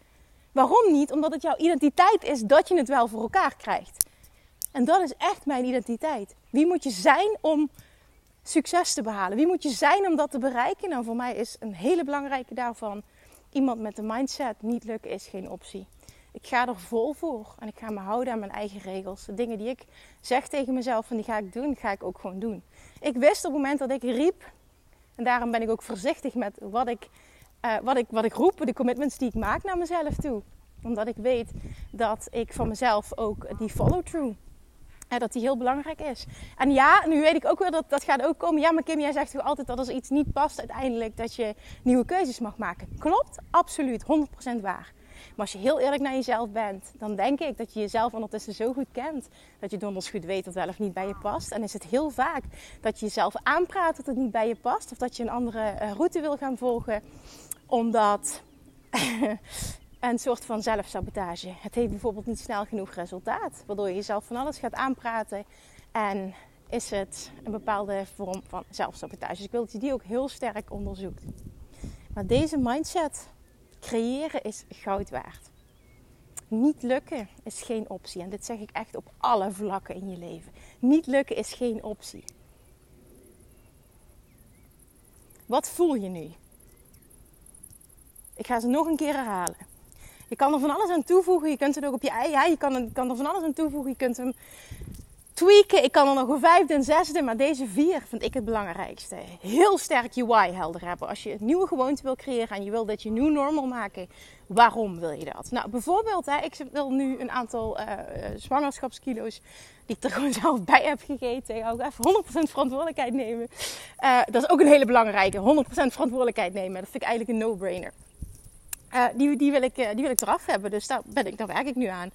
Waarom 0.53 0.93
niet? 0.93 1.13
Omdat 1.13 1.33
het 1.33 1.43
jouw 1.43 1.57
identiteit 1.57 2.25
is 2.25 2.41
dat 2.41 2.69
je 2.69 2.77
het 2.77 2.89
wel 2.89 3.09
voor 3.09 3.21
elkaar 3.21 3.57
krijgt. 3.57 4.04
En 4.75 4.85
dat 4.85 5.01
is 5.01 5.15
echt 5.19 5.47
mijn 5.47 5.65
identiteit. 5.65 6.35
Wie 6.51 6.67
moet 6.67 6.83
je 6.83 6.91
zijn 6.91 7.37
om 7.41 7.71
succes 8.43 8.95
te 8.95 9.03
behalen? 9.03 9.37
Wie 9.37 9.47
moet 9.47 9.63
je 9.63 9.69
zijn 9.69 10.07
om 10.07 10.17
dat 10.17 10.31
te 10.31 10.39
bereiken? 10.39 10.89
Nou, 10.89 11.05
voor 11.05 11.17
mij 11.17 11.35
is 11.35 11.57
een 11.61 11.75
hele 11.75 12.05
belangrijke 12.05 12.55
daarvan 12.55 13.03
iemand 13.51 13.81
met 13.81 13.97
de 13.97 14.03
mindset: 14.03 14.63
niet 14.63 14.85
lukken 14.85 15.11
is 15.11 15.27
geen 15.27 15.51
optie. 15.51 15.87
Ik 16.33 16.47
ga 16.47 16.67
er 16.69 16.79
vol 16.79 17.13
voor 17.13 17.55
en 17.59 17.69
ik 17.69 17.79
ga 17.79 17.91
me 17.91 18.01
houden 18.01 18.33
aan 18.33 18.39
mijn 18.39 18.51
eigen 18.51 18.81
regels. 18.81 19.25
De 19.25 19.35
dingen 19.35 19.59
die 19.59 19.69
ik 19.69 19.85
zeg 20.21 20.49
tegen 20.49 20.75
mezelf 20.75 21.11
en 21.11 21.17
die 21.17 21.25
ga 21.25 21.39
ik 21.39 21.53
doen, 21.53 21.77
ga 21.77 21.91
ik 21.91 22.03
ook 22.03 22.19
gewoon 22.19 22.39
doen. 22.39 22.63
Ik 23.01 23.17
wist 23.17 23.45
op 23.45 23.53
het 23.53 23.63
moment 23.63 23.79
dat 23.79 23.91
ik 23.91 24.03
riep, 24.03 24.53
en 25.15 25.25
daarom 25.25 25.51
ben 25.51 25.63
ik 25.63 25.71
ook 25.71 25.83
voorzichtig 25.83 26.35
met 26.35 26.59
wat 26.61 26.89
ik, 26.89 27.09
uh, 27.65 27.77
wat 27.83 27.97
ik, 27.97 28.07
wat 28.11 28.25
ik 28.25 28.33
roep, 28.33 28.67
de 28.67 28.73
commitments 28.73 29.19
die 29.19 29.29
ik 29.29 29.35
maak 29.35 29.63
naar 29.63 29.79
mezelf 29.79 30.17
toe. 30.17 30.43
Omdat 30.83 31.09
ik 31.09 31.17
weet 31.17 31.51
dat 31.91 32.29
ik 32.31 32.53
van 32.53 32.69
mezelf 32.69 33.19
ook 33.19 33.59
die 33.59 33.71
follow-through 33.71 34.37
dat 35.19 35.33
die 35.33 35.43
heel 35.43 35.57
belangrijk 35.57 36.01
is. 36.01 36.27
En 36.57 36.71
ja, 36.71 37.07
nu 37.07 37.21
weet 37.21 37.35
ik 37.35 37.47
ook 37.47 37.59
wel 37.59 37.71
dat 37.71 37.85
dat 37.89 38.05
gaat 38.05 38.23
ook 38.23 38.39
komen. 38.39 38.61
Ja, 38.61 38.73
maar 38.73 38.83
Kim, 38.83 39.01
jij 39.01 39.13
zegt 39.13 39.31
toch 39.31 39.45
altijd 39.45 39.67
dat 39.67 39.79
als 39.79 39.89
iets 39.89 40.11
niet 40.11 40.33
past, 40.33 40.59
uiteindelijk 40.59 41.17
dat 41.17 41.35
je 41.35 41.55
nieuwe 41.83 42.05
keuzes 42.05 42.39
mag 42.39 42.57
maken. 42.57 42.89
Klopt, 42.99 43.39
absoluut, 43.51 44.03
100% 44.03 44.61
waar. 44.61 44.93
Maar 45.35 45.47
als 45.47 45.53
je 45.53 45.59
heel 45.59 45.81
eerlijk 45.81 46.03
naar 46.03 46.13
jezelf 46.13 46.51
bent, 46.51 46.93
dan 46.99 47.17
denk 47.17 47.41
ik 47.41 47.57
dat 47.57 47.75
je 47.75 47.81
jezelf 47.81 48.13
ondertussen 48.13 48.55
zo 48.55 48.73
goed 48.73 48.87
kent. 48.93 49.29
Dat 49.59 49.71
je 49.71 49.77
donders 49.77 50.09
goed 50.09 50.25
weet 50.25 50.45
dat 50.45 50.55
wel 50.55 50.69
of 50.69 50.79
niet 50.79 50.93
bij 50.93 51.07
je 51.07 51.17
past. 51.23 51.51
En 51.51 51.63
is 51.63 51.73
het 51.73 51.85
heel 51.85 52.11
vaak 52.11 52.43
dat 52.81 52.99
je 52.99 53.07
jezelf 53.07 53.35
aanpraat 53.43 53.97
dat 53.97 54.07
het 54.07 54.17
niet 54.17 54.31
bij 54.31 54.49
je 54.49 54.57
past. 54.57 54.93
Of 54.93 54.99
dat 54.99 55.17
je 55.17 55.23
een 55.23 55.31
andere 55.31 55.61
eh, 55.61 55.93
route 55.93 56.21
wil 56.21 56.37
gaan 56.37 56.59
volgen. 56.59 57.03
Omdat 57.67 58.43
een 60.11 60.19
soort 60.19 60.45
van 60.45 60.63
zelfsabotage. 60.63 61.53
Het 61.59 61.75
heeft 61.75 61.91
bijvoorbeeld 61.91 62.27
niet 62.27 62.39
snel 62.39 62.65
genoeg 62.65 62.95
resultaat, 62.95 63.63
waardoor 63.67 63.89
je 63.89 63.95
jezelf 63.95 64.25
van 64.25 64.37
alles 64.37 64.59
gaat 64.59 64.75
aanpraten. 64.75 65.45
En 65.93 66.35
is 66.69 66.91
het 66.91 67.31
een 67.45 67.53
bepaalde 67.53 68.07
vorm 68.15 68.43
van 68.47 68.65
zelfsabotage. 68.71 69.35
Dus 69.35 69.45
ik 69.45 69.51
wil 69.51 69.61
dat 69.61 69.73
je 69.73 69.79
die 69.79 69.93
ook 69.93 70.03
heel 70.03 70.29
sterk 70.29 70.71
onderzoekt. 70.71 71.23
Maar 72.15 72.27
deze 72.27 72.59
mindset 72.59 73.29
creëren 73.81 74.43
is 74.43 74.65
goud 74.69 75.11
waard. 75.11 75.51
Niet 76.49 76.83
lukken 76.83 77.29
is 77.43 77.63
geen 77.63 77.91
optie. 77.91 78.23
En 78.23 78.31
dit 78.31 78.45
zeg 78.45 78.59
ik 78.59 78.71
echt 78.71 78.97
op 78.97 79.11
alle 79.19 79.51
vlakken 79.51 79.95
in 79.95 80.11
je 80.11 80.17
leven. 80.17 80.53
Niet 80.79 81.07
lukken 81.07 81.37
is 81.37 81.53
geen 81.53 81.83
optie. 81.83 82.25
Wat 85.47 85.69
voel 85.69 85.95
je 85.95 86.09
nu? 86.09 86.33
Ik 88.37 88.47
ga 88.47 88.61
ze 88.61 88.67
nog 88.67 88.87
een 88.87 88.97
keer 88.97 89.15
herhalen. 89.15 89.73
Je 90.35 90.41
kan 90.41 90.55
er 90.55 90.61
van 90.61 90.71
alles 90.71 90.91
aan 90.91 91.05
toevoegen. 91.05 91.51
Je 91.51 91.57
kunt 91.57 91.75
het 91.75 91.87
ook 91.87 91.95
op 91.95 92.03
je 92.03 92.11
eigen. 92.11 92.51
je 92.51 92.57
kan, 92.57 92.93
kan 92.93 93.11
er 93.11 93.17
van 93.17 93.27
alles 93.27 93.43
aan 93.43 93.53
toevoegen. 93.53 93.91
Je 93.91 93.97
kunt 93.97 94.17
hem 94.17 94.33
tweaken. 95.33 95.85
Ik 95.85 95.93
kan 95.93 96.09
er 96.09 96.15
nog 96.15 96.29
een 96.29 96.41
vijfde 96.41 96.75
en 96.75 96.83
zesde. 96.83 97.23
Maar 97.23 97.37
deze 97.37 97.67
vier 97.67 98.03
vind 98.09 98.23
ik 98.23 98.35
het 98.35 98.45
belangrijkste. 98.45 99.17
Heel 99.41 99.79
sterk 99.79 100.13
je 100.13 100.27
why 100.27 100.51
helder 100.51 100.87
hebben. 100.87 101.09
Als 101.09 101.23
je 101.23 101.33
een 101.33 101.39
nieuwe 101.41 101.67
gewoonte 101.67 102.03
wil 102.03 102.17
creëren 102.17 102.57
en 102.57 102.65
je 102.65 102.71
wil 102.71 102.85
dat 102.85 103.03
je 103.03 103.11
nieuw 103.11 103.29
normal 103.29 103.67
maken. 103.67 104.09
Waarom 104.47 105.01
wil 105.01 105.11
je 105.11 105.25
dat? 105.25 105.51
Nou, 105.51 105.69
bijvoorbeeld, 105.69 106.27
hè, 106.27 106.37
ik 106.37 106.57
wil 106.73 106.91
nu 106.91 107.21
een 107.21 107.31
aantal 107.31 107.81
uh, 107.81 107.87
zwangerschapskilo's 108.37 109.41
die 109.87 109.97
ik 109.97 110.05
er 110.05 110.11
gewoon 110.17 110.33
zelf 110.33 110.65
bij 110.65 110.83
heb 110.83 111.01
gegeten. 111.07 111.57
Ik 111.57 111.63
ga 111.63 111.73
even 111.73 112.25
100% 112.47 112.51
verantwoordelijkheid 112.51 113.13
nemen. 113.13 113.49
Uh, 114.05 114.21
dat 114.31 114.43
is 114.43 114.49
ook 114.49 114.61
een 114.61 114.67
hele 114.67 114.87
belangrijke. 114.87 115.39
100% 115.39 115.43
verantwoordelijkheid 115.71 116.53
nemen. 116.55 116.81
Dat 116.81 116.91
vind 116.91 117.03
ik 117.03 117.09
eigenlijk 117.09 117.31
een 117.31 117.47
no-brainer. 117.49 117.93
Uh, 118.95 119.05
die, 119.15 119.37
die, 119.37 119.51
wil 119.51 119.63
ik, 119.63 119.75
die 119.75 120.03
wil 120.03 120.11
ik 120.11 120.21
eraf 120.21 120.47
hebben. 120.47 120.71
Dus 120.71 120.87
daar, 120.87 121.01
ben 121.05 121.27
ik, 121.27 121.37
werk 121.37 121.67
ik 121.67 121.75
nu 121.75 121.87
aan. 121.87 122.11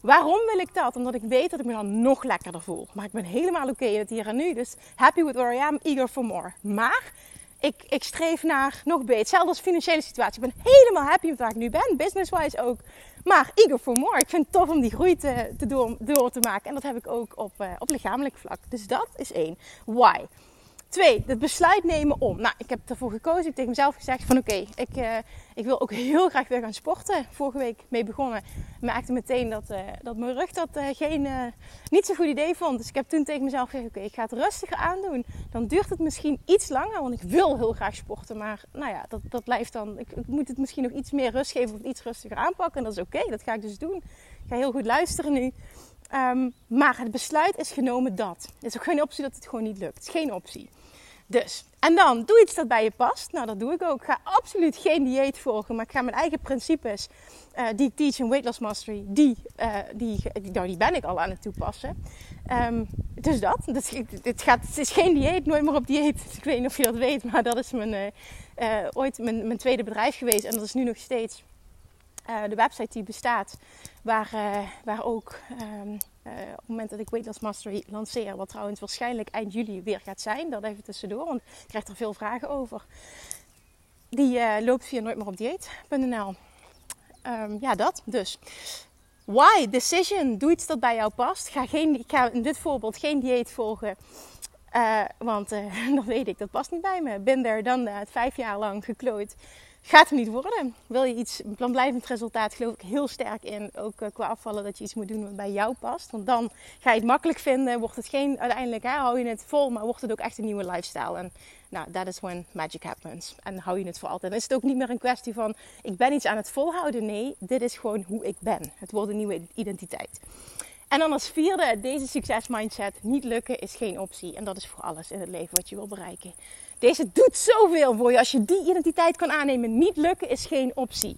Waarom 0.00 0.40
wil 0.52 0.58
ik 0.58 0.74
dat? 0.74 0.96
Omdat 0.96 1.14
ik 1.14 1.22
weet 1.22 1.50
dat 1.50 1.60
ik 1.60 1.66
me 1.66 1.72
dan 1.72 2.00
nog 2.00 2.22
lekkerder 2.22 2.60
voel. 2.60 2.86
Maar 2.92 3.04
ik 3.04 3.12
ben 3.12 3.24
helemaal 3.24 3.62
oké 3.62 3.70
okay 3.70 3.94
het 3.94 4.10
hier 4.10 4.26
en 4.26 4.36
nu. 4.36 4.54
Dus 4.54 4.74
happy 4.94 5.22
with 5.24 5.34
where 5.34 5.54
I 5.54 5.58
am, 5.58 5.78
eager 5.82 6.08
for 6.08 6.24
more. 6.24 6.52
Maar 6.60 7.12
ik, 7.60 7.74
ik 7.88 8.02
streef 8.02 8.42
naar 8.42 8.82
nog 8.84 9.00
beter. 9.00 9.18
Hetzelfde 9.18 9.48
als 9.48 9.60
financiële 9.60 10.02
situatie. 10.02 10.44
Ik 10.44 10.52
ben 10.54 10.72
helemaal 10.72 11.04
happy 11.04 11.28
met 11.28 11.38
waar 11.38 11.50
ik 11.50 11.56
nu 11.56 11.70
ben. 11.70 11.96
Business-wise 11.96 12.62
ook. 12.62 12.78
Maar 13.24 13.50
eager 13.54 13.78
for 13.78 13.96
more. 13.96 14.18
Ik 14.18 14.28
vind 14.28 14.44
het 14.44 14.52
tof 14.52 14.68
om 14.68 14.80
die 14.80 14.90
groei 14.90 15.16
te, 15.16 15.54
te 15.58 15.66
door, 15.98 16.30
te 16.30 16.40
maken. 16.40 16.68
En 16.68 16.74
dat 16.74 16.82
heb 16.82 16.96
ik 16.96 17.06
ook 17.06 17.32
op, 17.34 17.52
uh, 17.60 17.70
op 17.78 17.90
lichamelijk 17.90 18.36
vlak. 18.36 18.58
Dus 18.68 18.86
dat 18.86 19.08
is 19.16 19.32
één. 19.32 19.58
Why? 19.84 20.18
Twee, 20.88 21.24
het 21.26 21.38
besluit 21.38 21.84
nemen 21.84 22.20
om. 22.20 22.40
Nou, 22.40 22.54
ik 22.58 22.70
heb 22.70 22.80
ervoor 22.86 23.10
gekozen. 23.10 23.38
Ik 23.38 23.44
heb 23.44 23.54
tegen 23.54 23.70
mezelf 23.70 23.94
gezegd 23.94 24.24
van 24.24 24.36
oké, 24.36 24.64
ik, 24.74 24.96
uh, 24.96 25.16
ik 25.54 25.64
wil 25.64 25.80
ook 25.80 25.92
heel 25.92 26.28
graag 26.28 26.48
weer 26.48 26.60
gaan 26.60 26.72
sporten. 26.72 27.26
Vorige 27.30 27.58
week 27.58 27.84
mee 27.88 28.04
begonnen. 28.04 28.42
Merkte 28.80 29.12
meteen 29.12 29.50
dat, 29.50 29.70
uh, 29.70 29.80
dat 30.02 30.16
mijn 30.16 30.34
rug 30.34 30.50
dat 30.50 30.68
uh, 30.76 30.86
geen, 30.92 31.28
niet 31.90 32.06
zo'n 32.06 32.16
goed 32.16 32.26
idee 32.26 32.54
vond. 32.54 32.78
Dus 32.78 32.88
ik 32.88 32.94
heb 32.94 33.08
toen 33.08 33.24
tegen 33.24 33.44
mezelf 33.44 33.70
gezegd 33.70 33.88
oké, 33.88 34.00
ik 34.00 34.14
ga 34.14 34.22
het 34.22 34.32
rustiger 34.32 34.76
aandoen. 34.76 35.24
Dan 35.50 35.66
duurt 35.66 35.88
het 35.90 35.98
misschien 35.98 36.40
iets 36.44 36.68
langer, 36.68 37.00
want 37.00 37.22
ik 37.22 37.22
wil 37.22 37.56
heel 37.56 37.72
graag 37.72 37.94
sporten. 37.94 38.36
Maar 38.36 38.64
nou 38.72 38.90
ja, 38.90 39.04
dat, 39.08 39.20
dat 39.28 39.44
blijft 39.44 39.72
dan... 39.72 39.98
Ik, 39.98 40.12
ik 40.12 40.26
moet 40.26 40.48
het 40.48 40.58
misschien 40.58 40.82
nog 40.82 40.92
iets 40.92 41.10
meer 41.10 41.30
rust 41.30 41.52
geven 41.52 41.74
of 41.74 41.80
iets 41.80 42.02
rustiger 42.02 42.36
aanpakken. 42.36 42.76
En 42.76 42.84
dat 42.84 42.92
is 42.92 43.02
oké, 43.02 43.30
dat 43.30 43.42
ga 43.42 43.54
ik 43.54 43.62
dus 43.62 43.78
doen. 43.78 43.96
Ik 43.96 44.48
ga 44.48 44.56
heel 44.56 44.72
goed 44.72 44.86
luisteren 44.86 45.32
nu. 45.32 45.52
Um, 46.14 46.52
maar 46.66 46.98
het 46.98 47.10
besluit 47.10 47.58
is 47.58 47.70
genomen 47.70 48.16
dat. 48.16 48.48
Het 48.54 48.64
is 48.64 48.76
ook 48.76 48.84
geen 48.84 49.02
optie 49.02 49.22
dat 49.22 49.34
het 49.34 49.46
gewoon 49.46 49.64
niet 49.64 49.78
lukt. 49.78 49.94
Het 49.94 50.06
is 50.06 50.12
geen 50.12 50.32
optie. 50.32 50.68
Dus, 51.26 51.64
en 51.78 51.94
dan 51.94 52.24
doe 52.24 52.40
iets 52.42 52.54
dat 52.54 52.68
bij 52.68 52.84
je 52.84 52.90
past. 52.90 53.32
Nou, 53.32 53.46
dat 53.46 53.60
doe 53.60 53.72
ik 53.72 53.82
ook. 53.82 54.04
Ga 54.04 54.18
absoluut 54.22 54.76
geen 54.76 55.04
dieet 55.04 55.38
volgen, 55.38 55.74
maar 55.74 55.84
ik 55.84 55.90
ga 55.90 56.02
mijn 56.02 56.16
eigen 56.16 56.38
principes 56.40 57.08
uh, 57.58 57.66
die 57.76 57.92
teach 57.94 58.18
in 58.18 58.28
Weight 58.28 58.46
Loss 58.46 58.58
Mastery, 58.58 59.04
die, 59.06 59.36
uh, 59.60 59.76
die, 59.94 60.22
nou, 60.52 60.66
die 60.66 60.76
ben 60.76 60.94
ik 60.94 61.04
al 61.04 61.20
aan 61.20 61.30
het 61.30 61.42
toepassen. 61.42 62.04
Um, 62.52 62.88
dus 63.14 63.40
dat. 63.40 63.58
Dus, 63.64 63.90
het, 64.22 64.42
gaat, 64.42 64.66
het 64.66 64.78
is 64.78 64.90
geen 64.90 65.14
dieet, 65.14 65.46
nooit 65.46 65.62
meer 65.62 65.74
op 65.74 65.86
dieet. 65.86 66.20
Ik 66.38 66.44
weet 66.44 66.58
niet 66.58 66.68
of 66.68 66.76
je 66.76 66.82
dat 66.82 66.96
weet, 66.96 67.24
maar 67.24 67.42
dat 67.42 67.56
is 67.56 67.70
mijn, 67.70 68.12
uh, 68.58 68.88
ooit 68.92 69.18
mijn, 69.18 69.46
mijn 69.46 69.58
tweede 69.58 69.84
bedrijf 69.84 70.16
geweest. 70.16 70.44
En 70.44 70.54
dat 70.54 70.62
is 70.62 70.74
nu 70.74 70.84
nog 70.84 70.96
steeds 70.96 71.44
de 72.48 72.54
website 72.54 72.92
die 72.92 73.02
bestaat, 73.02 73.58
waar, 74.02 74.30
waar 74.84 75.04
ook... 75.04 75.34
Um, 75.60 75.98
uh, 76.28 76.32
op 76.32 76.56
het 76.56 76.68
moment 76.68 76.90
dat 76.90 76.98
ik 76.98 77.10
Weight 77.10 77.26
Loss 77.26 77.40
Mastery 77.40 77.84
lanceer, 77.86 78.36
wat 78.36 78.48
trouwens 78.48 78.80
waarschijnlijk 78.80 79.28
eind 79.28 79.52
juli 79.52 79.82
weer 79.82 80.00
gaat 80.00 80.20
zijn, 80.20 80.50
dat 80.50 80.64
even 80.64 80.84
tussendoor, 80.84 81.26
want 81.26 81.40
ik 81.40 81.68
krijg 81.68 81.86
er 81.86 81.96
veel 81.96 82.14
vragen 82.14 82.48
over. 82.48 82.84
Die 84.08 84.40
loopt 84.64 84.84
via 84.84 85.00
nooitmeeropdieet.nl. 85.00 86.28
Um, 86.28 86.36
ehm, 87.22 87.56
ja, 87.60 87.74
dat 87.74 88.02
dus. 88.04 88.38
Why? 89.24 89.66
Decision. 89.70 90.38
Doe 90.38 90.50
iets 90.50 90.66
dat 90.66 90.80
bij 90.80 90.94
jou 90.94 91.12
past. 91.14 91.48
Ga, 91.48 91.66
geen, 91.66 91.98
ik 91.98 92.10
ga 92.10 92.30
in 92.30 92.42
dit 92.42 92.58
voorbeeld 92.58 92.96
geen 92.96 93.20
dieet 93.20 93.50
volgen. 93.50 93.96
Want 95.18 95.48
dan 95.96 96.04
weet 96.04 96.28
ik, 96.28 96.38
dat 96.38 96.50
past 96.50 96.70
niet 96.70 96.80
bij 96.80 97.02
me. 97.02 97.18
Ben 97.18 97.46
er 97.46 97.62
dan 97.62 97.88
vijf 98.06 98.36
jaar 98.36 98.58
lang 98.58 98.84
geklooid 98.84 99.36
gaat 99.88 100.10
er 100.10 100.16
niet 100.16 100.28
worden. 100.28 100.74
Wil 100.86 101.04
je 101.04 101.14
iets, 101.14 101.40
een 101.56 101.72
blijvend 101.72 102.06
resultaat, 102.06 102.54
geloof 102.54 102.74
ik 102.74 102.80
heel 102.80 103.08
sterk 103.08 103.42
in. 103.42 103.70
Ook 103.76 104.00
uh, 104.00 104.08
qua 104.12 104.26
afvallen, 104.26 104.64
dat 104.64 104.78
je 104.78 104.84
iets 104.84 104.94
moet 104.94 105.08
doen 105.08 105.22
wat 105.22 105.36
bij 105.36 105.50
jou 105.50 105.74
past. 105.78 106.10
Want 106.10 106.26
dan 106.26 106.50
ga 106.80 106.90
je 106.90 106.96
het 106.96 107.06
makkelijk 107.06 107.38
vinden. 107.38 107.80
Wordt 107.80 107.96
het 107.96 108.08
geen, 108.08 108.40
uiteindelijk 108.40 108.82
hè, 108.82 108.90
hou 108.90 109.18
je 109.18 109.26
het 109.26 109.44
vol, 109.46 109.70
maar 109.70 109.84
wordt 109.84 110.00
het 110.00 110.10
ook 110.10 110.18
echt 110.18 110.38
een 110.38 110.44
nieuwe 110.44 110.64
lifestyle. 110.64 111.16
En 111.16 111.32
nou, 111.68 111.90
that 111.90 112.06
is 112.06 112.20
when 112.20 112.46
magic 112.52 112.82
happens. 112.82 113.34
En 113.42 113.58
hou 113.58 113.78
je 113.78 113.84
het 113.84 113.98
voor 113.98 114.08
altijd. 114.08 114.30
Dan 114.30 114.40
is 114.40 114.46
het 114.48 114.54
ook 114.54 114.62
niet 114.62 114.76
meer 114.76 114.90
een 114.90 114.98
kwestie 114.98 115.34
van, 115.34 115.54
ik 115.82 115.96
ben 115.96 116.12
iets 116.12 116.26
aan 116.26 116.36
het 116.36 116.50
volhouden. 116.50 117.06
Nee, 117.06 117.34
dit 117.38 117.62
is 117.62 117.76
gewoon 117.76 118.04
hoe 118.06 118.26
ik 118.26 118.36
ben. 118.38 118.72
Het 118.74 118.90
wordt 118.90 119.10
een 119.10 119.16
nieuwe 119.16 119.40
identiteit. 119.54 120.20
En 120.88 120.98
dan 120.98 121.12
als 121.12 121.28
vierde, 121.28 121.80
deze 121.80 122.06
succesmindset. 122.06 122.94
Niet 123.00 123.24
lukken 123.24 123.58
is 123.58 123.76
geen 123.76 124.00
optie. 124.00 124.36
En 124.36 124.44
dat 124.44 124.56
is 124.56 124.66
voor 124.66 124.84
alles 124.84 125.10
in 125.10 125.20
het 125.20 125.28
leven 125.28 125.56
wat 125.56 125.68
je 125.68 125.76
wil 125.76 125.86
bereiken. 125.86 126.32
Deze 126.78 127.10
doet 127.12 127.36
zoveel 127.36 127.96
voor 127.96 128.12
je. 128.12 128.18
Als 128.18 128.30
je 128.30 128.44
die 128.44 128.60
identiteit 128.68 129.16
kan 129.16 129.30
aannemen, 129.30 129.78
niet 129.78 129.96
lukken 129.96 130.28
is 130.28 130.46
geen 130.46 130.72
optie. 130.74 131.16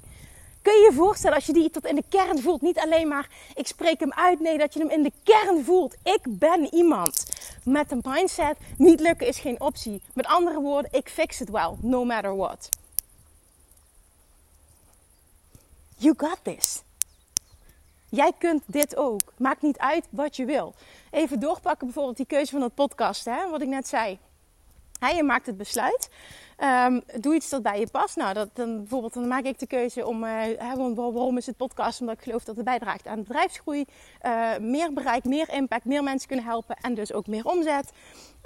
Kun 0.63 0.73
je 0.73 0.85
je 0.91 0.97
voorstellen 0.97 1.37
als 1.37 1.47
je 1.47 1.53
die 1.53 1.71
tot 1.71 1.87
in 1.87 1.95
de 1.95 2.05
kern 2.09 2.39
voelt? 2.43 2.63
Niet 2.63 2.79
alleen 2.79 3.09
maar 3.09 3.29
ik 3.55 3.67
spreek 3.67 4.01
hem 4.01 4.13
uit. 4.13 4.41
Nee, 4.41 4.59
dat 4.59 4.73
je 4.73 4.81
hem 4.81 4.91
in 4.91 5.03
de 5.03 5.13
kern 5.23 5.65
voelt. 5.65 5.97
Ik 6.03 6.21
ben 6.25 6.75
iemand 6.75 7.27
met 7.65 7.91
een 7.91 8.01
mindset. 8.05 8.57
Niet 8.77 9.01
lukken 9.01 9.27
is 9.27 9.39
geen 9.39 9.61
optie. 9.61 10.03
Met 10.15 10.27
andere 10.27 10.61
woorden, 10.61 10.93
ik 10.93 11.09
fix 11.09 11.39
het 11.39 11.51
wel. 11.51 11.79
No 11.81 12.05
matter 12.05 12.37
what. 12.37 12.69
You 15.97 16.15
got 16.17 16.39
this. 16.43 16.83
Jij 18.09 18.33
kunt 18.39 18.63
dit 18.67 18.97
ook. 18.97 19.21
Maakt 19.37 19.63
niet 19.63 19.79
uit 19.79 20.05
wat 20.11 20.37
je 20.37 20.45
wil. 20.45 20.75
Even 21.11 21.41
doorpakken 21.41 21.87
bijvoorbeeld 21.87 22.17
die 22.17 22.27
keuze 22.27 22.53
van 22.53 22.63
het 22.63 22.75
podcast. 22.75 23.25
Hè, 23.25 23.51
wat 23.51 23.63
ik 23.63 23.69
net 23.69 23.89
zei. 23.89 24.19
Hij 25.01 25.23
maakt 25.23 25.47
het 25.47 25.57
besluit. 25.57 26.09
Um, 26.63 27.03
doe 27.21 27.35
iets 27.35 27.49
dat 27.49 27.63
bij 27.63 27.81
je 27.81 27.87
past. 27.87 28.17
Nou, 28.17 28.35
dat, 28.35 28.49
dan, 28.53 28.77
bijvoorbeeld, 28.77 29.15
dan 29.15 29.29
maak 29.29 29.45
ik 29.45 29.59
de 29.59 29.67
keuze 29.67 30.07
om. 30.07 30.25
Uh, 30.25 30.43
waarom 30.95 31.37
is 31.37 31.47
het 31.47 31.57
podcast? 31.57 32.01
Omdat 32.01 32.17
ik 32.17 32.23
geloof 32.23 32.45
dat 32.45 32.57
het 32.57 32.65
bijdraagt 32.65 33.07
aan 33.07 33.23
bedrijfsgroei. 33.23 33.85
Uh, 34.23 34.57
meer 34.59 34.93
bereik, 34.93 35.25
meer 35.25 35.53
impact, 35.53 35.85
meer 35.85 36.03
mensen 36.03 36.29
kunnen 36.29 36.47
helpen 36.47 36.77
en 36.81 36.95
dus 36.95 37.13
ook 37.13 37.27
meer 37.27 37.45
omzet. 37.45 37.91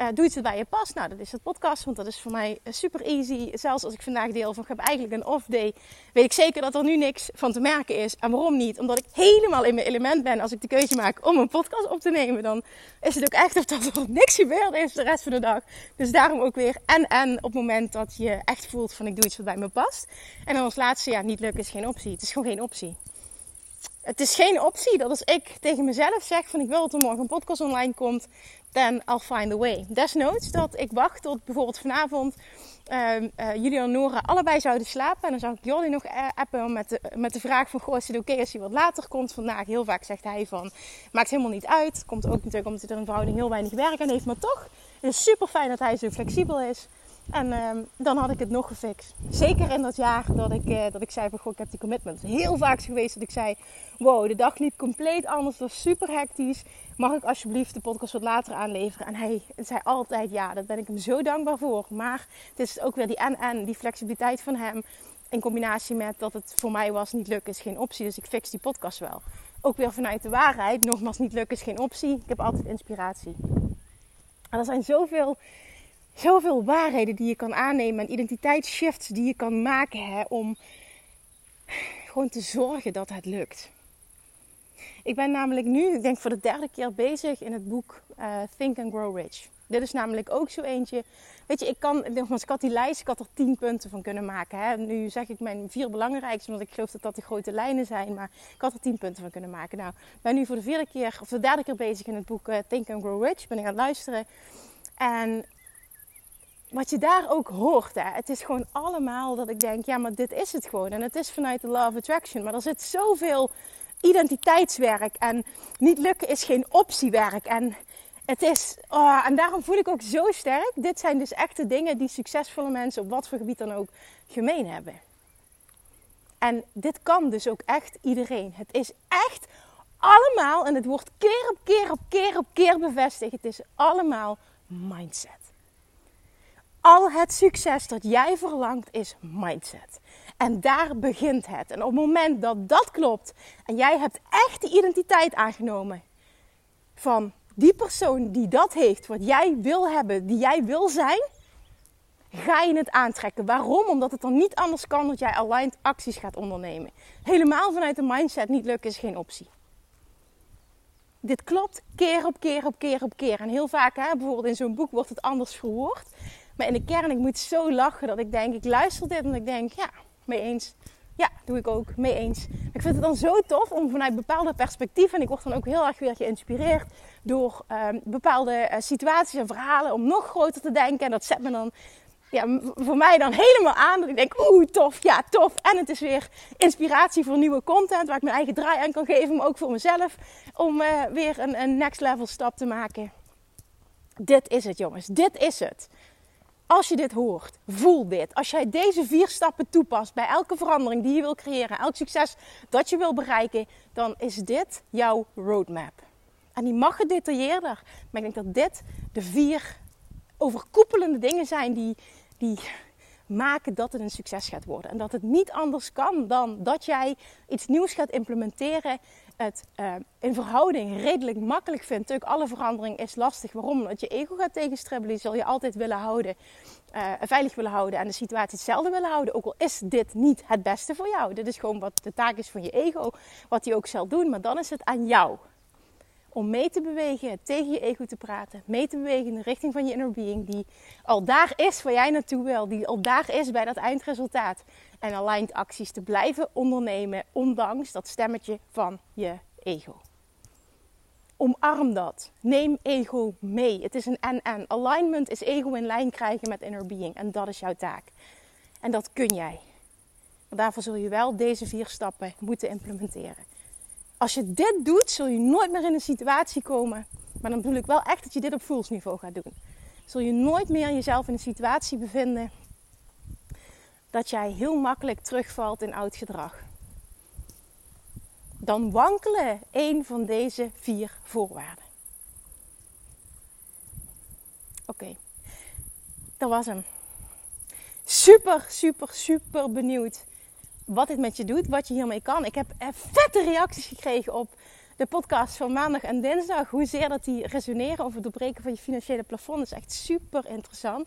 Uh, 0.01 0.07
doe 0.15 0.25
iets 0.25 0.35
wat 0.35 0.45
bij 0.45 0.57
je 0.57 0.65
past. 0.65 0.95
Nou, 0.95 1.09
dat 1.09 1.19
is 1.19 1.33
het 1.33 1.43
podcast, 1.43 1.85
want 1.85 1.97
dat 1.97 2.07
is 2.07 2.21
voor 2.21 2.33
mij 2.33 2.59
super 2.65 3.01
easy. 3.01 3.51
Zelfs 3.53 3.85
als 3.85 3.95
ik 3.95 4.03
vandaag 4.03 4.31
deel 4.31 4.55
van 4.55 4.63
ik 4.63 4.69
heb 4.69 4.79
eigenlijk 4.79 5.17
een 5.17 5.27
off 5.27 5.47
day, 5.47 5.75
weet 6.13 6.25
ik 6.25 6.33
zeker 6.33 6.63
dat 6.63 6.75
er 6.75 6.85
nu 6.85 6.97
niks 6.97 7.31
van 7.35 7.53
te 7.53 7.61
merken 7.61 7.97
is. 7.97 8.17
En 8.17 8.31
waarom 8.31 8.57
niet? 8.57 8.79
Omdat 8.79 8.99
ik 8.99 9.05
helemaal 9.13 9.65
in 9.65 9.75
mijn 9.75 9.87
element 9.87 10.23
ben. 10.23 10.41
Als 10.41 10.53
ik 10.53 10.61
de 10.61 10.69
keuze 10.69 10.95
maak 10.95 11.27
om 11.27 11.39
een 11.39 11.49
podcast 11.49 11.89
op 11.89 12.01
te 12.01 12.11
nemen, 12.11 12.43
dan 12.43 12.63
is 13.01 13.15
het 13.15 13.25
ook 13.25 13.41
echt 13.41 13.57
of 13.57 13.65
dat 13.65 13.97
er 13.97 14.05
niks 14.09 14.35
gebeurd 14.35 14.75
is 14.75 14.93
de 14.93 15.03
rest 15.03 15.23
van 15.23 15.33
de 15.33 15.41
dag. 15.41 15.63
Dus 15.97 16.11
daarom 16.11 16.41
ook 16.41 16.55
weer 16.55 16.77
en 16.87 17.07
en 17.07 17.37
op 17.37 17.43
het 17.43 17.55
moment 17.55 17.93
dat 17.93 18.04
je 18.13 18.41
echt 18.45 18.67
voelt 18.67 18.93
van 18.93 19.07
ik 19.07 19.17
doe 19.17 19.25
iets 19.25 19.37
wat 19.37 19.47
bij 19.47 19.57
me 19.57 19.69
past. 19.69 20.07
En 20.45 20.55
dan 20.55 20.65
als 20.65 20.77
laatste, 20.77 21.11
ja, 21.11 21.23
niet 21.23 21.41
lukken 21.41 21.61
is 21.61 21.71
geen 21.71 21.89
optie. 21.89 22.13
Het 22.13 22.23
is 22.23 22.33
gewoon 22.33 22.49
geen 22.49 22.63
optie. 22.63 22.97
Het 24.03 24.21
is 24.21 24.35
geen 24.35 24.61
optie 24.61 24.99
dat 24.99 25.11
als 25.11 25.23
ik 25.23 25.57
tegen 25.61 25.85
mezelf 25.85 26.23
zeg 26.23 26.49
van 26.49 26.61
ik 26.61 26.69
wil 26.69 26.81
dat 26.81 26.93
er 26.93 26.99
morgen 26.99 27.21
een 27.21 27.27
podcast 27.27 27.61
online 27.61 27.95
komt, 27.95 28.27
then 28.73 29.03
I'll 29.07 29.19
find 29.19 29.53
a 29.53 29.57
way. 29.57 29.85
Desnoods 29.89 30.51
dat 30.51 30.81
ik 30.81 30.93
wacht 30.93 31.23
tot 31.23 31.45
bijvoorbeeld 31.45 31.79
vanavond 31.79 32.35
uh, 32.93 33.21
uh, 33.21 33.55
jullie 33.55 33.79
en 33.79 33.91
Nora 33.91 34.19
allebei 34.19 34.61
zouden 34.61 34.87
slapen. 34.87 35.23
En 35.23 35.31
dan 35.31 35.39
zou 35.39 35.53
ik 35.53 35.65
Jordi 35.65 35.89
nog 35.89 36.05
uh, 36.05 36.29
appen 36.35 36.73
met 36.73 36.89
de, 36.89 37.01
met 37.15 37.33
de 37.33 37.41
vraag 37.41 37.71
van... 37.71 37.81
Goh, 37.81 37.97
is 37.97 38.09
het 38.09 38.17
oké 38.17 38.37
als 38.37 38.53
hij 38.53 38.61
wat 38.61 38.73
later 38.73 39.09
komt 39.09 39.33
vandaag? 39.33 39.67
Heel 39.67 39.85
vaak 39.85 40.05
zegt 40.05 40.25
hij 40.25 40.47
van... 40.47 40.71
Maakt 41.13 41.31
helemaal 41.31 41.53
niet 41.53 41.67
uit. 41.67 42.03
Komt 42.07 42.27
ook 42.27 42.37
natuurlijk 42.37 42.67
omdat 42.67 42.81
hij 42.81 42.91
er 42.91 42.97
een 42.97 43.05
verhouding 43.05 43.37
heel 43.37 43.49
weinig 43.49 43.73
werk 43.73 44.01
aan 44.01 44.09
heeft. 44.09 44.25
Maar 44.25 44.39
toch, 44.39 44.69
het 45.01 45.11
is 45.11 45.23
super 45.23 45.47
fijn 45.47 45.69
dat 45.69 45.79
hij 45.79 45.97
zo 45.97 46.11
flexibel 46.11 46.61
is. 46.61 46.87
En 47.31 47.47
uh, 47.47 47.71
dan 47.97 48.17
had 48.17 48.31
ik 48.31 48.39
het 48.39 48.51
nog 48.51 48.67
gefixt. 48.67 49.15
Zeker 49.31 49.71
in 49.71 49.83
dat 49.83 49.97
jaar 49.97 50.25
dat 50.35 50.53
ik, 50.53 50.65
uh, 50.65 50.85
dat 50.91 51.03
ik 51.03 51.11
zei 51.11 51.29
van, 51.29 51.39
goh, 51.39 51.53
ik 51.53 51.59
heb 51.59 51.71
die 51.71 51.79
commitment. 51.79 52.21
Heel 52.21 52.57
vaak 52.57 52.81
geweest 52.83 53.15
dat 53.15 53.23
ik 53.23 53.31
zei, 53.31 53.55
wow, 53.99 54.29
de 54.29 54.35
dag 54.35 54.59
liep 54.59 54.77
compleet 54.77 55.27
anders. 55.27 55.59
Was 55.59 55.81
super 55.81 56.09
hectisch. 56.09 56.63
Mag 56.97 57.13
ik 57.13 57.25
alsjeblieft 57.25 57.75
de 57.75 57.81
podcast 57.81 58.13
wat 58.13 58.23
later 58.23 58.55
aanleveren? 58.55 59.07
En 59.07 59.15
hij 59.15 59.43
zei 59.57 59.81
altijd 59.83 60.31
ja. 60.31 60.55
Daar 60.55 60.65
ben 60.65 60.79
ik 60.79 60.87
hem 60.87 60.99
zo 60.99 61.23
dankbaar 61.23 61.59
voor. 61.59 61.87
Maar 61.89 62.27
het 62.51 62.69
is 62.69 62.81
ook 62.81 62.97
weer 62.97 63.07
die 63.07 63.17
en-en, 63.17 63.65
die 63.65 63.75
flexibiliteit 63.75 64.41
van 64.41 64.57
hem. 64.57 64.83
In 65.29 65.41
combinatie 65.41 65.97
met 65.97 66.15
dat 66.19 66.33
het 66.33 66.53
voor 66.57 66.71
mij 66.71 66.93
was 66.93 67.13
niet 67.13 67.29
lukken 67.29 67.53
is 67.53 67.61
geen 67.61 67.79
optie. 67.79 68.05
Dus 68.05 68.19
ik 68.19 68.27
fix 68.27 68.51
die 68.51 68.61
podcast 68.61 68.99
wel. 68.99 69.23
Ook 69.61 69.77
weer 69.77 69.93
vanuit 69.93 70.23
de 70.23 70.29
waarheid. 70.29 70.81
Nogmaals, 70.85 71.19
niet 71.19 71.33
lukken 71.33 71.57
is 71.57 71.63
geen 71.63 71.79
optie. 71.79 72.15
Ik 72.15 72.29
heb 72.29 72.41
altijd 72.41 72.65
inspiratie. 72.65 73.37
En 74.51 74.59
er 74.59 74.65
zijn 74.65 74.83
zoveel 74.83 75.37
zoveel 76.15 76.65
waarheden 76.65 77.15
die 77.15 77.27
je 77.27 77.35
kan 77.35 77.55
aannemen 77.55 78.07
en 78.07 78.13
identiteitsshifts 78.13 79.09
die 79.09 79.25
je 79.25 79.35
kan 79.35 79.63
maken 79.63 80.07
hè, 80.07 80.23
om 80.29 80.57
gewoon 82.07 82.29
te 82.29 82.41
zorgen 82.41 82.93
dat 82.93 83.09
het 83.09 83.25
lukt. 83.25 83.71
Ik 85.05 85.15
ben 85.15 85.31
namelijk 85.31 85.67
nu, 85.67 85.95
ik 85.95 86.03
denk 86.03 86.19
voor 86.19 86.31
de 86.31 86.41
derde 86.41 86.69
keer 86.73 86.93
bezig 86.93 87.43
in 87.43 87.53
het 87.53 87.69
boek 87.69 88.01
uh, 88.19 88.37
Think 88.57 88.79
and 88.79 88.93
Grow 88.93 89.17
Rich. 89.17 89.47
Dit 89.67 89.83
is 89.83 89.93
namelijk 89.93 90.31
ook 90.31 90.51
zo 90.51 90.61
eentje. 90.61 91.05
Weet 91.47 91.61
je, 91.61 91.67
ik 91.67 91.77
kan, 91.79 92.05
ik 92.41 92.49
had 92.49 92.61
die 92.61 92.71
lijst, 92.71 93.01
ik 93.01 93.07
had 93.07 93.19
er 93.19 93.27
tien 93.35 93.57
punten 93.57 93.91
van 93.91 94.03
kunnen 94.03 94.25
maken. 94.25 94.59
Hè. 94.59 94.77
Nu 94.77 95.11
zeg 95.11 95.29
ik 95.29 95.41
mijn 95.41 95.67
vier 95.71 95.91
belangrijkste, 95.91 96.51
want 96.51 96.63
ik 96.63 96.71
geloof 96.71 96.91
dat 96.91 97.03
dat 97.03 97.15
de 97.15 97.23
grote 97.23 97.53
lijnen 97.53 97.87
zijn. 97.87 98.15
Maar 98.15 98.31
ik 98.55 98.61
had 98.61 98.73
er 98.73 98.81
tien 98.81 98.99
punten 98.99 99.23
van 99.23 99.31
kunnen 99.31 99.51
maken. 99.51 99.79
Nou, 99.79 99.91
ik 99.91 100.23
ben 100.23 100.35
nu 100.35 100.47
voor 100.47 100.57
de 100.57 100.63
vierde 100.63 100.87
keer, 100.93 101.19
of 101.21 101.29
de 101.29 101.41
derde 101.41 101.65
keer 101.65 101.77
bezig 101.77 102.07
in 102.07 102.15
het 102.15 102.27
boek 102.27 102.49
uh, 102.49 102.57
Think 102.69 102.91
and 102.91 103.03
Grow 103.03 103.25
Rich. 103.25 103.49
Ben 103.49 103.59
ik 103.59 103.65
aan 103.65 103.71
het 103.71 103.81
luisteren. 103.81 104.27
En 104.97 105.45
wat 106.75 106.91
je 106.91 106.99
daar 106.99 107.31
ook 107.31 107.49
hoort, 107.49 107.95
hè, 107.95 108.11
het 108.11 108.29
is 108.29 108.43
gewoon 108.43 108.67
allemaal 108.73 109.35
dat 109.35 109.49
ik 109.49 109.61
denk, 109.61 109.87
ja, 109.87 109.99
maar 109.99 110.15
dit 110.15 110.33
is 110.33 110.53
het 110.53 110.67
gewoon. 110.67 110.91
En 110.91 111.03
het 111.03 111.17
is 111.17 111.31
vanuit 111.31 111.61
de 111.61 111.69
Law 111.69 111.89
of 111.89 111.97
Attraction. 111.97 112.43
Maar 112.43 112.55
er 112.55 112.63
zit 112.63 112.83
zoveel 112.83 113.51
identiteitswerk 114.01 115.17
en 115.19 115.45
niet 115.79 115.99
lukken 115.99 116.29
is 116.29 116.45
geen 116.45 116.65
optiewerk. 116.69 117.45
En 117.45 117.77
het 118.25 118.43
is, 118.43 118.77
oh, 118.89 119.27
en 119.27 119.37
daarom 119.37 119.63
voel 119.63 119.77
ik 119.77 119.89
ook 119.89 120.03
zo 120.03 120.31
sterk. 120.31 120.73
Dit 120.75 121.01
zijn 121.01 121.19
dus 121.19 121.33
echte 121.33 121.67
dingen 121.67 121.99
die 121.99 122.09
succesvolle 122.09 122.71
mensen 122.71 123.03
op 123.03 123.11
wat 123.11 123.29
voor 123.29 123.39
gebied 123.39 123.59
dan 123.59 123.73
ook 123.73 123.89
gemeen 124.29 124.67
hebben. 124.67 125.01
En 126.39 126.65
dit 126.73 127.03
kan 127.03 127.31
dus 127.31 127.49
ook 127.49 127.61
echt 127.65 127.99
iedereen. 128.01 128.53
Het 128.55 128.69
is 128.71 128.93
echt 129.09 129.47
allemaal, 129.99 130.67
en 130.67 130.75
het 130.75 130.85
wordt 130.85 131.11
keer 131.19 131.51
op 131.51 131.59
keer 131.65 131.91
op 131.91 131.99
keer 132.09 132.39
op 132.39 132.47
keer 132.53 132.79
bevestigd, 132.79 133.33
het 133.33 133.45
is 133.45 133.61
allemaal 133.75 134.39
mindset. 134.67 135.54
Al 136.87 137.11
het 137.11 137.33
succes 137.33 137.89
dat 137.89 138.03
jij 138.03 138.37
verlangt 138.37 138.89
is 138.91 139.17
mindset. 139.21 140.01
En 140.37 140.61
daar 140.61 140.97
begint 140.97 141.47
het. 141.47 141.71
En 141.71 141.83
op 141.83 141.91
het 141.91 142.01
moment 142.01 142.43
dat 142.43 142.69
dat 142.69 142.91
klopt 142.91 143.33
en 143.65 143.77
jij 143.77 143.99
hebt 143.99 144.21
echt 144.29 144.61
die 144.61 144.77
identiteit 144.79 145.35
aangenomen 145.35 146.03
van 146.95 147.33
die 147.55 147.75
persoon 147.75 148.33
die 148.33 148.49
dat 148.49 148.73
heeft, 148.73 149.07
wat 149.07 149.27
jij 149.27 149.57
wil 149.61 149.91
hebben, 149.91 150.27
die 150.27 150.39
jij 150.39 150.65
wil 150.65 150.89
zijn, 150.89 151.29
ga 152.31 152.63
je 152.63 152.77
het 152.77 152.91
aantrekken. 152.91 153.47
Waarom? 153.47 153.87
Omdat 153.87 154.11
het 154.11 154.21
dan 154.21 154.37
niet 154.37 154.55
anders 154.55 154.87
kan 154.87 155.09
dat 155.09 155.19
jij 155.19 155.33
aligned 155.33 155.77
acties 155.83 156.17
gaat 156.17 156.37
ondernemen. 156.37 156.91
Helemaal 157.23 157.73
vanuit 157.73 157.97
de 157.97 158.03
mindset 158.03 158.49
niet 158.49 158.65
lukken 158.65 158.91
is 158.91 158.99
geen 158.99 159.17
optie. 159.17 159.49
Dit 161.21 161.45
klopt 161.45 161.83
keer 161.97 162.27
op 162.27 162.41
keer 162.41 162.67
op 162.67 162.79
keer 162.79 163.03
op 163.03 163.17
keer. 163.17 163.41
En 163.41 163.49
heel 163.49 163.69
vaak, 163.69 163.97
hè, 163.97 164.17
bijvoorbeeld 164.17 164.47
in 164.47 164.57
zo'n 164.57 164.75
boek, 164.75 164.91
wordt 164.91 165.09
het 165.09 165.23
anders 165.23 165.55
verwoord. 165.57 166.09
Maar 166.57 166.67
in 166.67 166.73
de 166.73 166.85
kern, 166.85 167.11
ik 167.11 167.19
moet 167.19 167.39
zo 167.39 167.73
lachen 167.73 168.09
dat 168.09 168.19
ik 168.19 168.33
denk, 168.33 168.55
ik 168.55 168.65
luister 168.65 169.09
dit 169.09 169.25
en 169.25 169.35
ik 169.35 169.47
denk, 169.47 169.73
ja, 169.73 169.91
mee 170.25 170.41
eens. 170.41 170.75
Ja, 171.17 171.29
doe 171.45 171.59
ik 171.59 171.67
ook, 171.69 171.97
mee 171.97 172.15
eens. 172.15 172.47
Ik 172.73 172.83
vind 172.83 172.95
het 172.95 173.03
dan 173.03 173.17
zo 173.17 173.41
tof 173.47 173.71
om 173.71 173.91
vanuit 173.91 174.15
bepaalde 174.15 174.55
perspectieven, 174.55 175.17
en 175.17 175.23
ik 175.23 175.29
word 175.29 175.43
dan 175.43 175.53
ook 175.53 175.65
heel 175.65 175.87
erg 175.87 175.99
weer 175.99 176.17
geïnspireerd 176.17 176.87
door 177.23 177.65
ehm, 177.67 177.99
bepaalde 178.05 178.69
uh, 178.73 178.77
situaties 178.79 179.41
en 179.41 179.47
verhalen, 179.47 179.93
om 179.93 180.07
nog 180.07 180.27
groter 180.27 180.61
te 180.61 180.73
denken. 180.73 181.05
En 181.05 181.11
dat 181.11 181.25
zet 181.25 181.39
me 181.39 181.51
dan 181.51 181.71
ja, 182.31 182.61
voor 182.75 182.97
mij 182.97 183.19
dan 183.19 183.33
helemaal 183.33 183.75
aan. 183.75 184.01
Dat 184.01 184.09
ik 184.09 184.17
denk, 184.17 184.49
oeh, 184.51 184.65
tof, 184.65 185.03
ja, 185.03 185.23
tof. 185.31 185.55
En 185.63 185.77
het 185.77 185.89
is 185.89 186.01
weer 186.01 186.29
inspiratie 186.57 187.25
voor 187.25 187.39
nieuwe 187.39 187.63
content, 187.63 188.07
waar 188.07 188.17
ik 188.17 188.23
mijn 188.23 188.37
eigen 188.37 188.55
draai 188.55 188.79
aan 188.79 188.93
kan 188.93 189.05
geven, 189.05 189.37
maar 189.37 189.47
ook 189.47 189.59
voor 189.59 189.71
mezelf, 189.71 190.17
om 190.57 190.81
uh, 190.81 191.05
weer 191.05 191.39
een, 191.39 191.61
een 191.61 191.77
next 191.77 192.01
level 192.01 192.27
stap 192.27 192.57
te 192.57 192.67
maken. 192.67 193.13
Dit 194.21 194.49
is 194.49 194.65
het, 194.65 194.79
jongens. 194.79 195.07
Dit 195.07 195.37
is 195.37 195.61
het. 195.61 195.89
Als 196.67 196.89
je 196.89 196.97
dit 196.97 197.13
hoort, 197.13 197.59
voel 197.67 198.09
dit. 198.09 198.35
Als 198.35 198.51
jij 198.51 198.71
deze 198.71 199.05
vier 199.05 199.29
stappen 199.29 199.67
toepast 199.71 200.15
bij 200.15 200.27
elke 200.27 200.57
verandering 200.57 201.03
die 201.03 201.15
je 201.15 201.21
wil 201.21 201.35
creëren, 201.35 201.79
elk 201.79 201.97
succes 201.97 202.37
dat 202.69 202.91
je 202.91 202.97
wil 202.97 203.15
bereiken, 203.15 203.67
dan 203.93 204.15
is 204.19 204.35
dit 204.35 204.83
jouw 204.91 205.27
roadmap. 205.35 205.93
En 206.53 206.65
die 206.65 206.75
mag 206.75 206.97
gedetailleerder, 206.97 207.83
maar 208.11 208.23
ik 208.25 208.35
denk 208.35 208.35
dat 208.35 208.55
dit 208.55 208.83
de 209.13 209.23
vier 209.23 209.77
overkoepelende 210.37 211.19
dingen 211.19 211.47
zijn 211.47 211.75
die, 211.75 211.97
die 212.39 212.59
maken 213.27 213.75
dat 213.75 213.93
het 213.93 214.01
een 214.01 214.11
succes 214.11 214.49
gaat 214.49 214.65
worden. 214.65 214.91
En 214.91 214.99
dat 214.99 215.13
het 215.13 215.23
niet 215.23 215.51
anders 215.51 215.93
kan 215.93 216.27
dan 216.27 216.63
dat 216.63 216.85
jij 216.85 217.17
iets 217.49 217.67
nieuws 217.67 217.93
gaat 217.93 218.11
implementeren 218.11 218.99
het 219.37 219.65
uh, 219.77 219.95
in 220.21 220.35
verhouding 220.35 221.01
redelijk 221.01 221.39
makkelijk 221.39 221.83
vindt. 221.83 222.09
Natuurlijk, 222.09 222.31
alle 222.31 222.49
verandering 222.49 222.99
is 222.99 223.15
lastig. 223.15 223.53
Waarom? 223.53 223.81
Omdat 223.81 224.01
je 224.01 224.07
ego 224.07 224.37
gaat 224.37 224.53
tegenstribbelen. 224.53 225.19
Die 225.19 225.33
je 225.33 225.45
altijd 225.45 225.75
willen 225.75 225.97
houden. 225.97 226.35
Uh, 226.95 227.13
veilig 227.21 227.55
willen 227.55 227.71
houden. 227.71 227.99
En 227.99 228.07
de 228.07 228.13
situatie 228.13 228.51
hetzelfde 228.51 228.91
willen 228.91 229.11
houden. 229.11 229.35
Ook 229.35 229.45
al 229.45 229.55
is 229.59 229.81
dit 229.85 230.15
niet 230.15 230.43
het 230.47 230.63
beste 230.63 230.95
voor 230.95 231.09
jou. 231.09 231.35
Dit 231.35 231.47
is 231.47 231.59
gewoon 231.59 231.79
wat 231.79 232.01
de 232.03 232.13
taak 232.13 232.37
is 232.37 232.51
van 232.51 232.63
je 232.63 232.71
ego. 232.71 233.11
Wat 233.49 233.65
hij 233.65 233.75
ook 233.75 233.87
zal 233.87 234.09
doen. 234.09 234.31
Maar 234.31 234.41
dan 234.41 234.59
is 234.59 234.71
het 234.71 234.85
aan 234.85 235.07
jou. 235.07 235.37
Om 236.29 236.51
mee 236.51 236.71
te 236.71 236.81
bewegen, 236.81 237.39
tegen 237.43 237.71
je 237.71 237.81
ego 237.81 238.05
te 238.05 238.17
praten. 238.17 238.63
Mee 238.65 238.89
te 238.89 238.97
bewegen 238.97 239.27
in 239.27 239.35
de 239.35 239.43
richting 239.43 239.73
van 239.73 239.87
je 239.87 239.93
inner 239.93 240.11
being. 240.11 240.47
Die 240.47 240.67
al 241.03 241.25
daar 241.25 241.53
is 241.57 241.83
waar 241.83 241.93
jij 241.93 242.11
naartoe 242.11 242.45
wil. 242.45 242.69
Die 242.69 242.87
al 242.87 243.01
daar 243.01 243.35
is 243.35 243.51
bij 243.51 243.65
dat 243.65 243.77
eindresultaat 243.77 244.65
en 245.05 245.15
aligned 245.15 245.53
acties 245.53 245.91
te 245.91 246.01
blijven 246.01 246.49
ondernemen, 246.53 247.25
ondanks 247.33 247.93
dat 247.93 248.09
stemmetje 248.09 248.59
van 248.71 248.99
je 249.13 249.39
ego. 249.59 250.01
Omarm 251.37 251.95
dat. 251.95 252.31
Neem 252.41 252.79
ego 252.83 253.35
mee. 253.39 253.83
Het 253.83 253.95
is 253.95 254.07
een 254.07 254.19
en-en. 254.21 254.65
Alignment 254.69 255.31
is 255.31 255.41
ego 255.41 255.75
in 255.75 255.87
lijn 255.87 256.11
krijgen 256.11 256.49
met 256.49 256.63
inner 256.63 256.87
being. 256.87 257.15
En 257.15 257.31
dat 257.31 257.49
is 257.49 257.61
jouw 257.61 257.75
taak. 257.75 258.03
En 258.81 258.91
dat 258.91 259.13
kun 259.13 259.35
jij. 259.35 259.61
Maar 260.49 260.59
daarvoor 260.59 260.83
zul 260.83 260.95
je 260.95 261.09
wel 261.09 261.37
deze 261.37 261.67
vier 261.67 261.87
stappen 261.87 262.33
moeten 262.39 262.69
implementeren. 262.69 263.45
Als 264.17 264.35
je 264.35 264.53
dit 264.53 264.81
doet, 264.83 265.11
zul 265.11 265.27
je 265.27 265.39
nooit 265.39 265.71
meer 265.71 265.85
in 265.85 265.95
een 265.95 266.01
situatie 266.01 266.63
komen. 266.63 267.07
Maar 267.41 267.51
dan 267.51 267.61
bedoel 267.61 267.77
ik 267.77 267.87
wel 267.87 268.03
echt 268.03 268.23
dat 268.23 268.33
je 268.33 268.41
dit 268.41 268.55
op 268.55 268.63
voelsniveau 268.63 269.19
gaat 269.19 269.35
doen. 269.35 269.53
Zul 270.05 270.21
je 270.21 270.33
nooit 270.33 270.69
meer 270.69 270.93
jezelf 270.93 271.29
in 271.29 271.33
een 271.33 271.39
situatie 271.39 271.99
bevinden 271.99 272.51
dat 274.15 274.31
jij 274.31 274.51
heel 274.51 274.77
makkelijk 274.77 275.21
terugvalt 275.21 275.83
in 275.83 275.95
oud 275.95 276.17
gedrag. 276.17 276.59
Dan 278.59 278.91
wankelen 278.91 279.61
een 279.71 280.05
van 280.05 280.25
deze 280.25 280.71
vier 280.75 281.11
voorwaarden. 281.23 281.85
Oké, 284.87 285.17
dat 286.37 286.49
was 286.49 286.67
hem. 286.67 286.85
Super, 288.05 288.67
super, 288.69 289.09
super 289.13 289.73
benieuwd 289.73 290.25
wat 290.85 291.09
dit 291.09 291.19
met 291.19 291.37
je 291.37 291.45
doet, 291.45 291.67
wat 291.67 291.89
je 291.89 291.95
hiermee 291.95 292.23
kan. 292.23 292.45
Ik 292.45 292.55
heb 292.55 292.67
vette 293.13 293.45
reacties 293.45 293.87
gekregen 293.87 294.35
op 294.35 294.49
de 294.97 295.07
podcast 295.07 295.57
van 295.57 295.73
maandag 295.73 296.03
en 296.03 296.21
dinsdag. 296.21 296.71
Hoezeer 296.71 297.09
dat 297.09 297.25
die 297.25 297.47
resoneren 297.47 298.05
over 298.05 298.15
het 298.15 298.23
doorbreken 298.23 298.63
van 298.63 298.73
je 298.73 298.79
financiële 298.79 299.23
plafond. 299.23 299.59
Dat 299.59 299.67
is 299.67 299.85
echt 299.85 299.93
super 299.93 300.47
interessant 300.47 301.07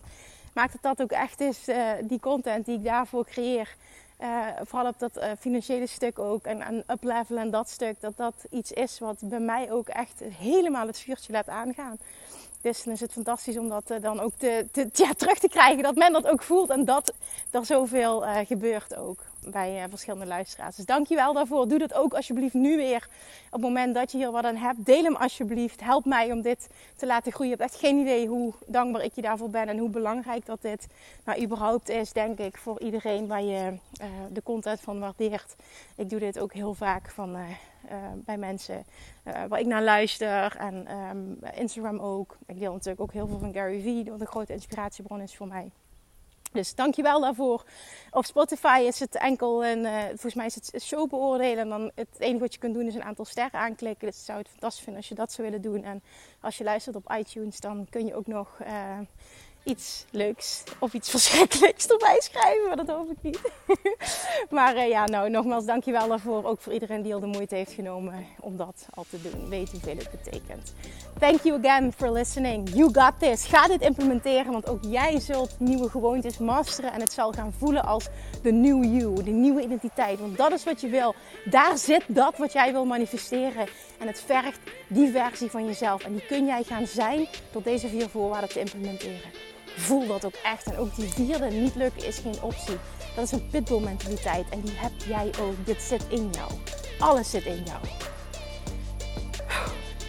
maakt 0.57 0.71
dat 0.81 0.81
dat 0.81 1.01
ook 1.01 1.11
echt 1.11 1.39
is, 1.41 1.67
uh, 1.67 1.91
die 2.01 2.19
content 2.19 2.65
die 2.65 2.77
ik 2.77 2.83
daarvoor 2.83 3.25
creëer. 3.25 3.75
Uh, 4.21 4.47
vooral 4.63 4.89
op 4.89 4.99
dat 4.99 5.17
uh, 5.17 5.23
financiële 5.39 5.87
stuk 5.87 6.19
ook 6.19 6.43
en, 6.43 6.61
en 6.61 6.83
uplevel 6.91 7.37
en 7.37 7.49
dat 7.49 7.69
stuk, 7.69 8.01
dat 8.01 8.17
dat 8.17 8.33
iets 8.49 8.71
is 8.71 8.99
wat 8.99 9.17
bij 9.19 9.39
mij 9.39 9.71
ook 9.71 9.87
echt 9.87 10.19
helemaal 10.19 10.87
het 10.87 10.99
vuurtje 10.99 11.33
laat 11.33 11.49
aangaan. 11.49 11.97
Dus 12.61 12.83
dan 12.83 12.93
is 12.93 12.99
het 12.99 13.11
fantastisch 13.11 13.57
om 13.57 13.69
dat 13.69 13.91
dan 14.01 14.19
ook 14.19 14.33
te, 14.37 14.67
te, 14.71 14.89
ja, 14.93 15.13
terug 15.13 15.39
te 15.39 15.49
krijgen, 15.49 15.83
dat 15.83 15.95
men 15.95 16.13
dat 16.13 16.27
ook 16.27 16.43
voelt 16.43 16.69
en 16.69 16.85
dat 16.85 17.13
er 17.51 17.65
zoveel 17.65 18.23
gebeurt 18.45 18.95
ook 18.95 19.19
bij 19.51 19.77
uh, 19.77 19.83
verschillende 19.89 20.25
luisteraars. 20.25 20.75
Dus 20.75 20.85
dankjewel 20.85 21.33
daarvoor. 21.33 21.67
Doe 21.67 21.79
dat 21.79 21.93
ook 21.93 22.13
alsjeblieft 22.13 22.53
nu 22.53 22.75
weer. 22.75 23.07
Op 23.45 23.51
het 23.51 23.61
moment 23.61 23.95
dat 23.95 24.11
je 24.11 24.17
hier 24.17 24.31
wat 24.31 24.43
aan 24.43 24.55
hebt, 24.55 24.85
deel 24.85 25.03
hem 25.03 25.15
alsjeblieft. 25.15 25.81
Help 25.81 26.05
mij 26.05 26.31
om 26.31 26.41
dit 26.41 26.69
te 26.95 27.05
laten 27.05 27.31
groeien. 27.31 27.51
Je 27.51 27.57
hebt 27.57 27.71
echt 27.71 27.81
geen 27.81 27.97
idee 27.97 28.27
hoe 28.27 28.53
dankbaar 28.65 29.03
ik 29.03 29.13
je 29.13 29.21
daarvoor 29.21 29.49
ben 29.49 29.67
en 29.67 29.77
hoe 29.77 29.89
belangrijk 29.89 30.45
dat 30.45 30.61
dit 30.61 30.87
nou 31.25 31.43
überhaupt 31.43 31.89
is, 31.89 32.13
denk 32.13 32.39
ik, 32.39 32.57
voor 32.57 32.79
iedereen 32.79 33.27
waar 33.27 33.43
je 33.43 33.71
uh, 34.01 34.07
de 34.31 34.43
content 34.43 34.79
van 34.81 34.99
waardeert. 34.99 35.55
Ik 35.95 36.09
doe 36.09 36.19
dit 36.19 36.39
ook 36.39 36.53
heel 36.53 36.73
vaak 36.73 37.09
van, 37.09 37.35
uh, 37.35 37.41
bij 38.15 38.37
mensen 38.37 38.85
waar 39.47 39.59
ik 39.59 39.65
naar 39.65 39.83
luister 39.83 40.55
en 40.55 40.91
um, 40.91 41.39
Instagram 41.55 41.99
ook. 41.99 42.37
Ik 42.45 42.59
deel 42.59 42.71
natuurlijk 42.71 43.01
ook 43.01 43.13
heel 43.13 43.27
veel 43.27 43.39
van 43.39 43.53
Gary 43.53 43.81
Vee, 43.81 44.11
wat 44.11 44.21
een 44.21 44.27
grote 44.27 44.53
inspiratiebron 44.53 45.21
is 45.21 45.35
voor 45.35 45.47
mij. 45.47 45.71
Dus 46.57 46.75
dankjewel 46.75 47.21
daarvoor. 47.21 47.63
Op 48.11 48.25
Spotify 48.25 48.83
is 48.87 48.99
het 48.99 49.15
enkel 49.15 49.65
een, 49.65 49.79
uh, 49.79 50.03
volgens 50.05 50.33
mij 50.33 50.45
is 50.45 50.55
het 50.55 50.83
show 50.83 51.09
beoordelen. 51.09 51.57
En 51.57 51.69
dan 51.69 51.91
het 51.95 52.07
enige 52.17 52.39
wat 52.39 52.53
je 52.53 52.59
kunt 52.59 52.73
doen 52.73 52.87
is 52.87 52.95
een 52.95 53.03
aantal 53.03 53.25
sterren 53.25 53.59
aanklikken. 53.59 54.07
Dus 54.07 54.25
zou 54.25 54.37
het 54.37 54.47
fantastisch 54.47 54.83
vinden 54.83 55.01
als 55.01 55.09
je 55.09 55.15
dat 55.15 55.31
zou 55.31 55.47
willen 55.47 55.63
doen. 55.63 55.83
En 55.83 56.03
als 56.41 56.57
je 56.57 56.63
luistert 56.63 56.95
op 56.95 57.13
iTunes, 57.17 57.59
dan 57.59 57.87
kun 57.89 58.05
je 58.05 58.15
ook 58.15 58.27
nog 58.27 58.59
uh, 58.61 58.99
iets 59.67 60.05
leuks 60.11 60.63
of 60.79 60.93
iets 60.93 61.09
verschrikkelijks 61.15 61.87
erbij 61.87 62.21
schrijven. 62.21 62.67
Maar 62.67 62.75
dat 62.75 62.87
hoop 62.87 63.11
ik 63.11 63.17
niet. 63.21 63.39
maar 64.57 64.75
uh, 64.75 64.87
ja, 64.87 65.05
nou 65.05 65.29
nogmaals 65.29 65.65
dankjewel 65.65 66.07
daarvoor. 66.07 66.45
Ook 66.45 66.61
voor 66.61 66.73
iedereen 66.73 67.01
die 67.01 67.13
al 67.13 67.19
de 67.19 67.25
moeite 67.25 67.55
heeft 67.55 67.71
genomen 67.71 68.25
om 68.39 68.57
dat 68.57 68.85
al 68.93 69.05
te 69.09 69.21
doen. 69.21 69.49
Weet 69.49 69.71
hoeveel 69.71 69.97
het 69.97 70.11
betekent. 70.11 70.73
Thank 71.19 71.41
you 71.41 71.65
again 71.65 71.93
for 71.93 72.11
listening. 72.11 72.69
You 72.73 72.89
got 72.93 73.13
this. 73.19 73.45
Ga 73.45 73.67
dit 73.67 73.81
implementeren, 73.81 74.51
want 74.51 74.67
ook 74.67 74.83
jij 74.83 75.19
zult 75.19 75.55
nieuwe 75.59 75.89
gewoontes 75.89 76.37
masteren. 76.37 76.93
En 76.93 77.01
het 77.01 77.13
zal 77.13 77.31
gaan 77.31 77.53
voelen 77.57 77.83
als 77.83 78.07
de 78.41 78.51
new 78.51 78.83
you, 78.83 79.23
de 79.23 79.31
nieuwe 79.31 79.61
identiteit. 79.61 80.19
Want 80.19 80.37
dat 80.37 80.51
is 80.51 80.63
wat 80.63 80.81
je 80.81 80.89
wil. 80.89 81.15
Daar 81.45 81.77
zit 81.77 82.03
dat 82.07 82.37
wat 82.37 82.53
jij 82.53 82.71
wil 82.71 82.85
manifesteren. 82.85 83.67
En 83.99 84.07
het 84.07 84.21
vergt 84.21 84.59
die 84.87 85.11
versie 85.11 85.49
van 85.49 85.65
jezelf. 85.65 86.03
En 86.03 86.11
die 86.11 86.25
kun 86.25 86.45
jij 86.45 86.63
gaan 86.63 86.87
zijn 86.87 87.27
door 87.51 87.63
deze 87.63 87.87
vier 87.87 88.09
voorwaarden 88.09 88.49
te 88.49 88.59
implementeren. 88.59 89.56
Voel 89.77 90.07
dat 90.07 90.25
ook 90.25 90.35
echt. 90.43 90.65
En 90.65 90.77
ook 90.77 90.95
die 90.95 91.13
vierde 91.13 91.45
niet 91.45 91.75
lukken 91.75 92.07
is 92.07 92.17
geen 92.17 92.41
optie. 92.41 92.77
Dat 93.15 93.25
is 93.25 93.31
een 93.31 93.47
pitbull 93.49 93.79
mentaliteit. 93.79 94.45
En 94.49 94.61
die 94.61 94.73
heb 94.75 94.91
jij 95.07 95.31
ook. 95.41 95.65
Dit 95.65 95.81
zit 95.81 96.05
in 96.07 96.29
jou. 96.31 96.51
Alles 96.99 97.29
zit 97.29 97.45
in 97.45 97.63
jou. 97.65 97.79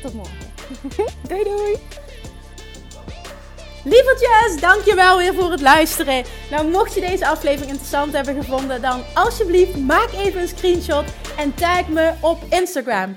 Tot 0.02 0.14
morgen. 0.14 0.52
doei 1.28 1.44
doei. 1.44 1.76
Lievertjes, 3.84 4.60
dankjewel 4.60 5.18
weer 5.18 5.34
voor 5.34 5.50
het 5.50 5.60
luisteren. 5.60 6.24
Nou, 6.50 6.68
mocht 6.68 6.94
je 6.94 7.00
deze 7.00 7.26
aflevering 7.26 7.70
interessant 7.70 8.12
hebben 8.12 8.34
gevonden, 8.34 8.82
dan 8.82 9.02
alsjeblieft 9.14 9.76
maak 9.76 10.12
even 10.12 10.40
een 10.40 10.48
screenshot 10.48 11.04
en 11.36 11.54
tag 11.54 11.88
me 11.88 12.12
op 12.20 12.38
Instagram. 12.50 13.16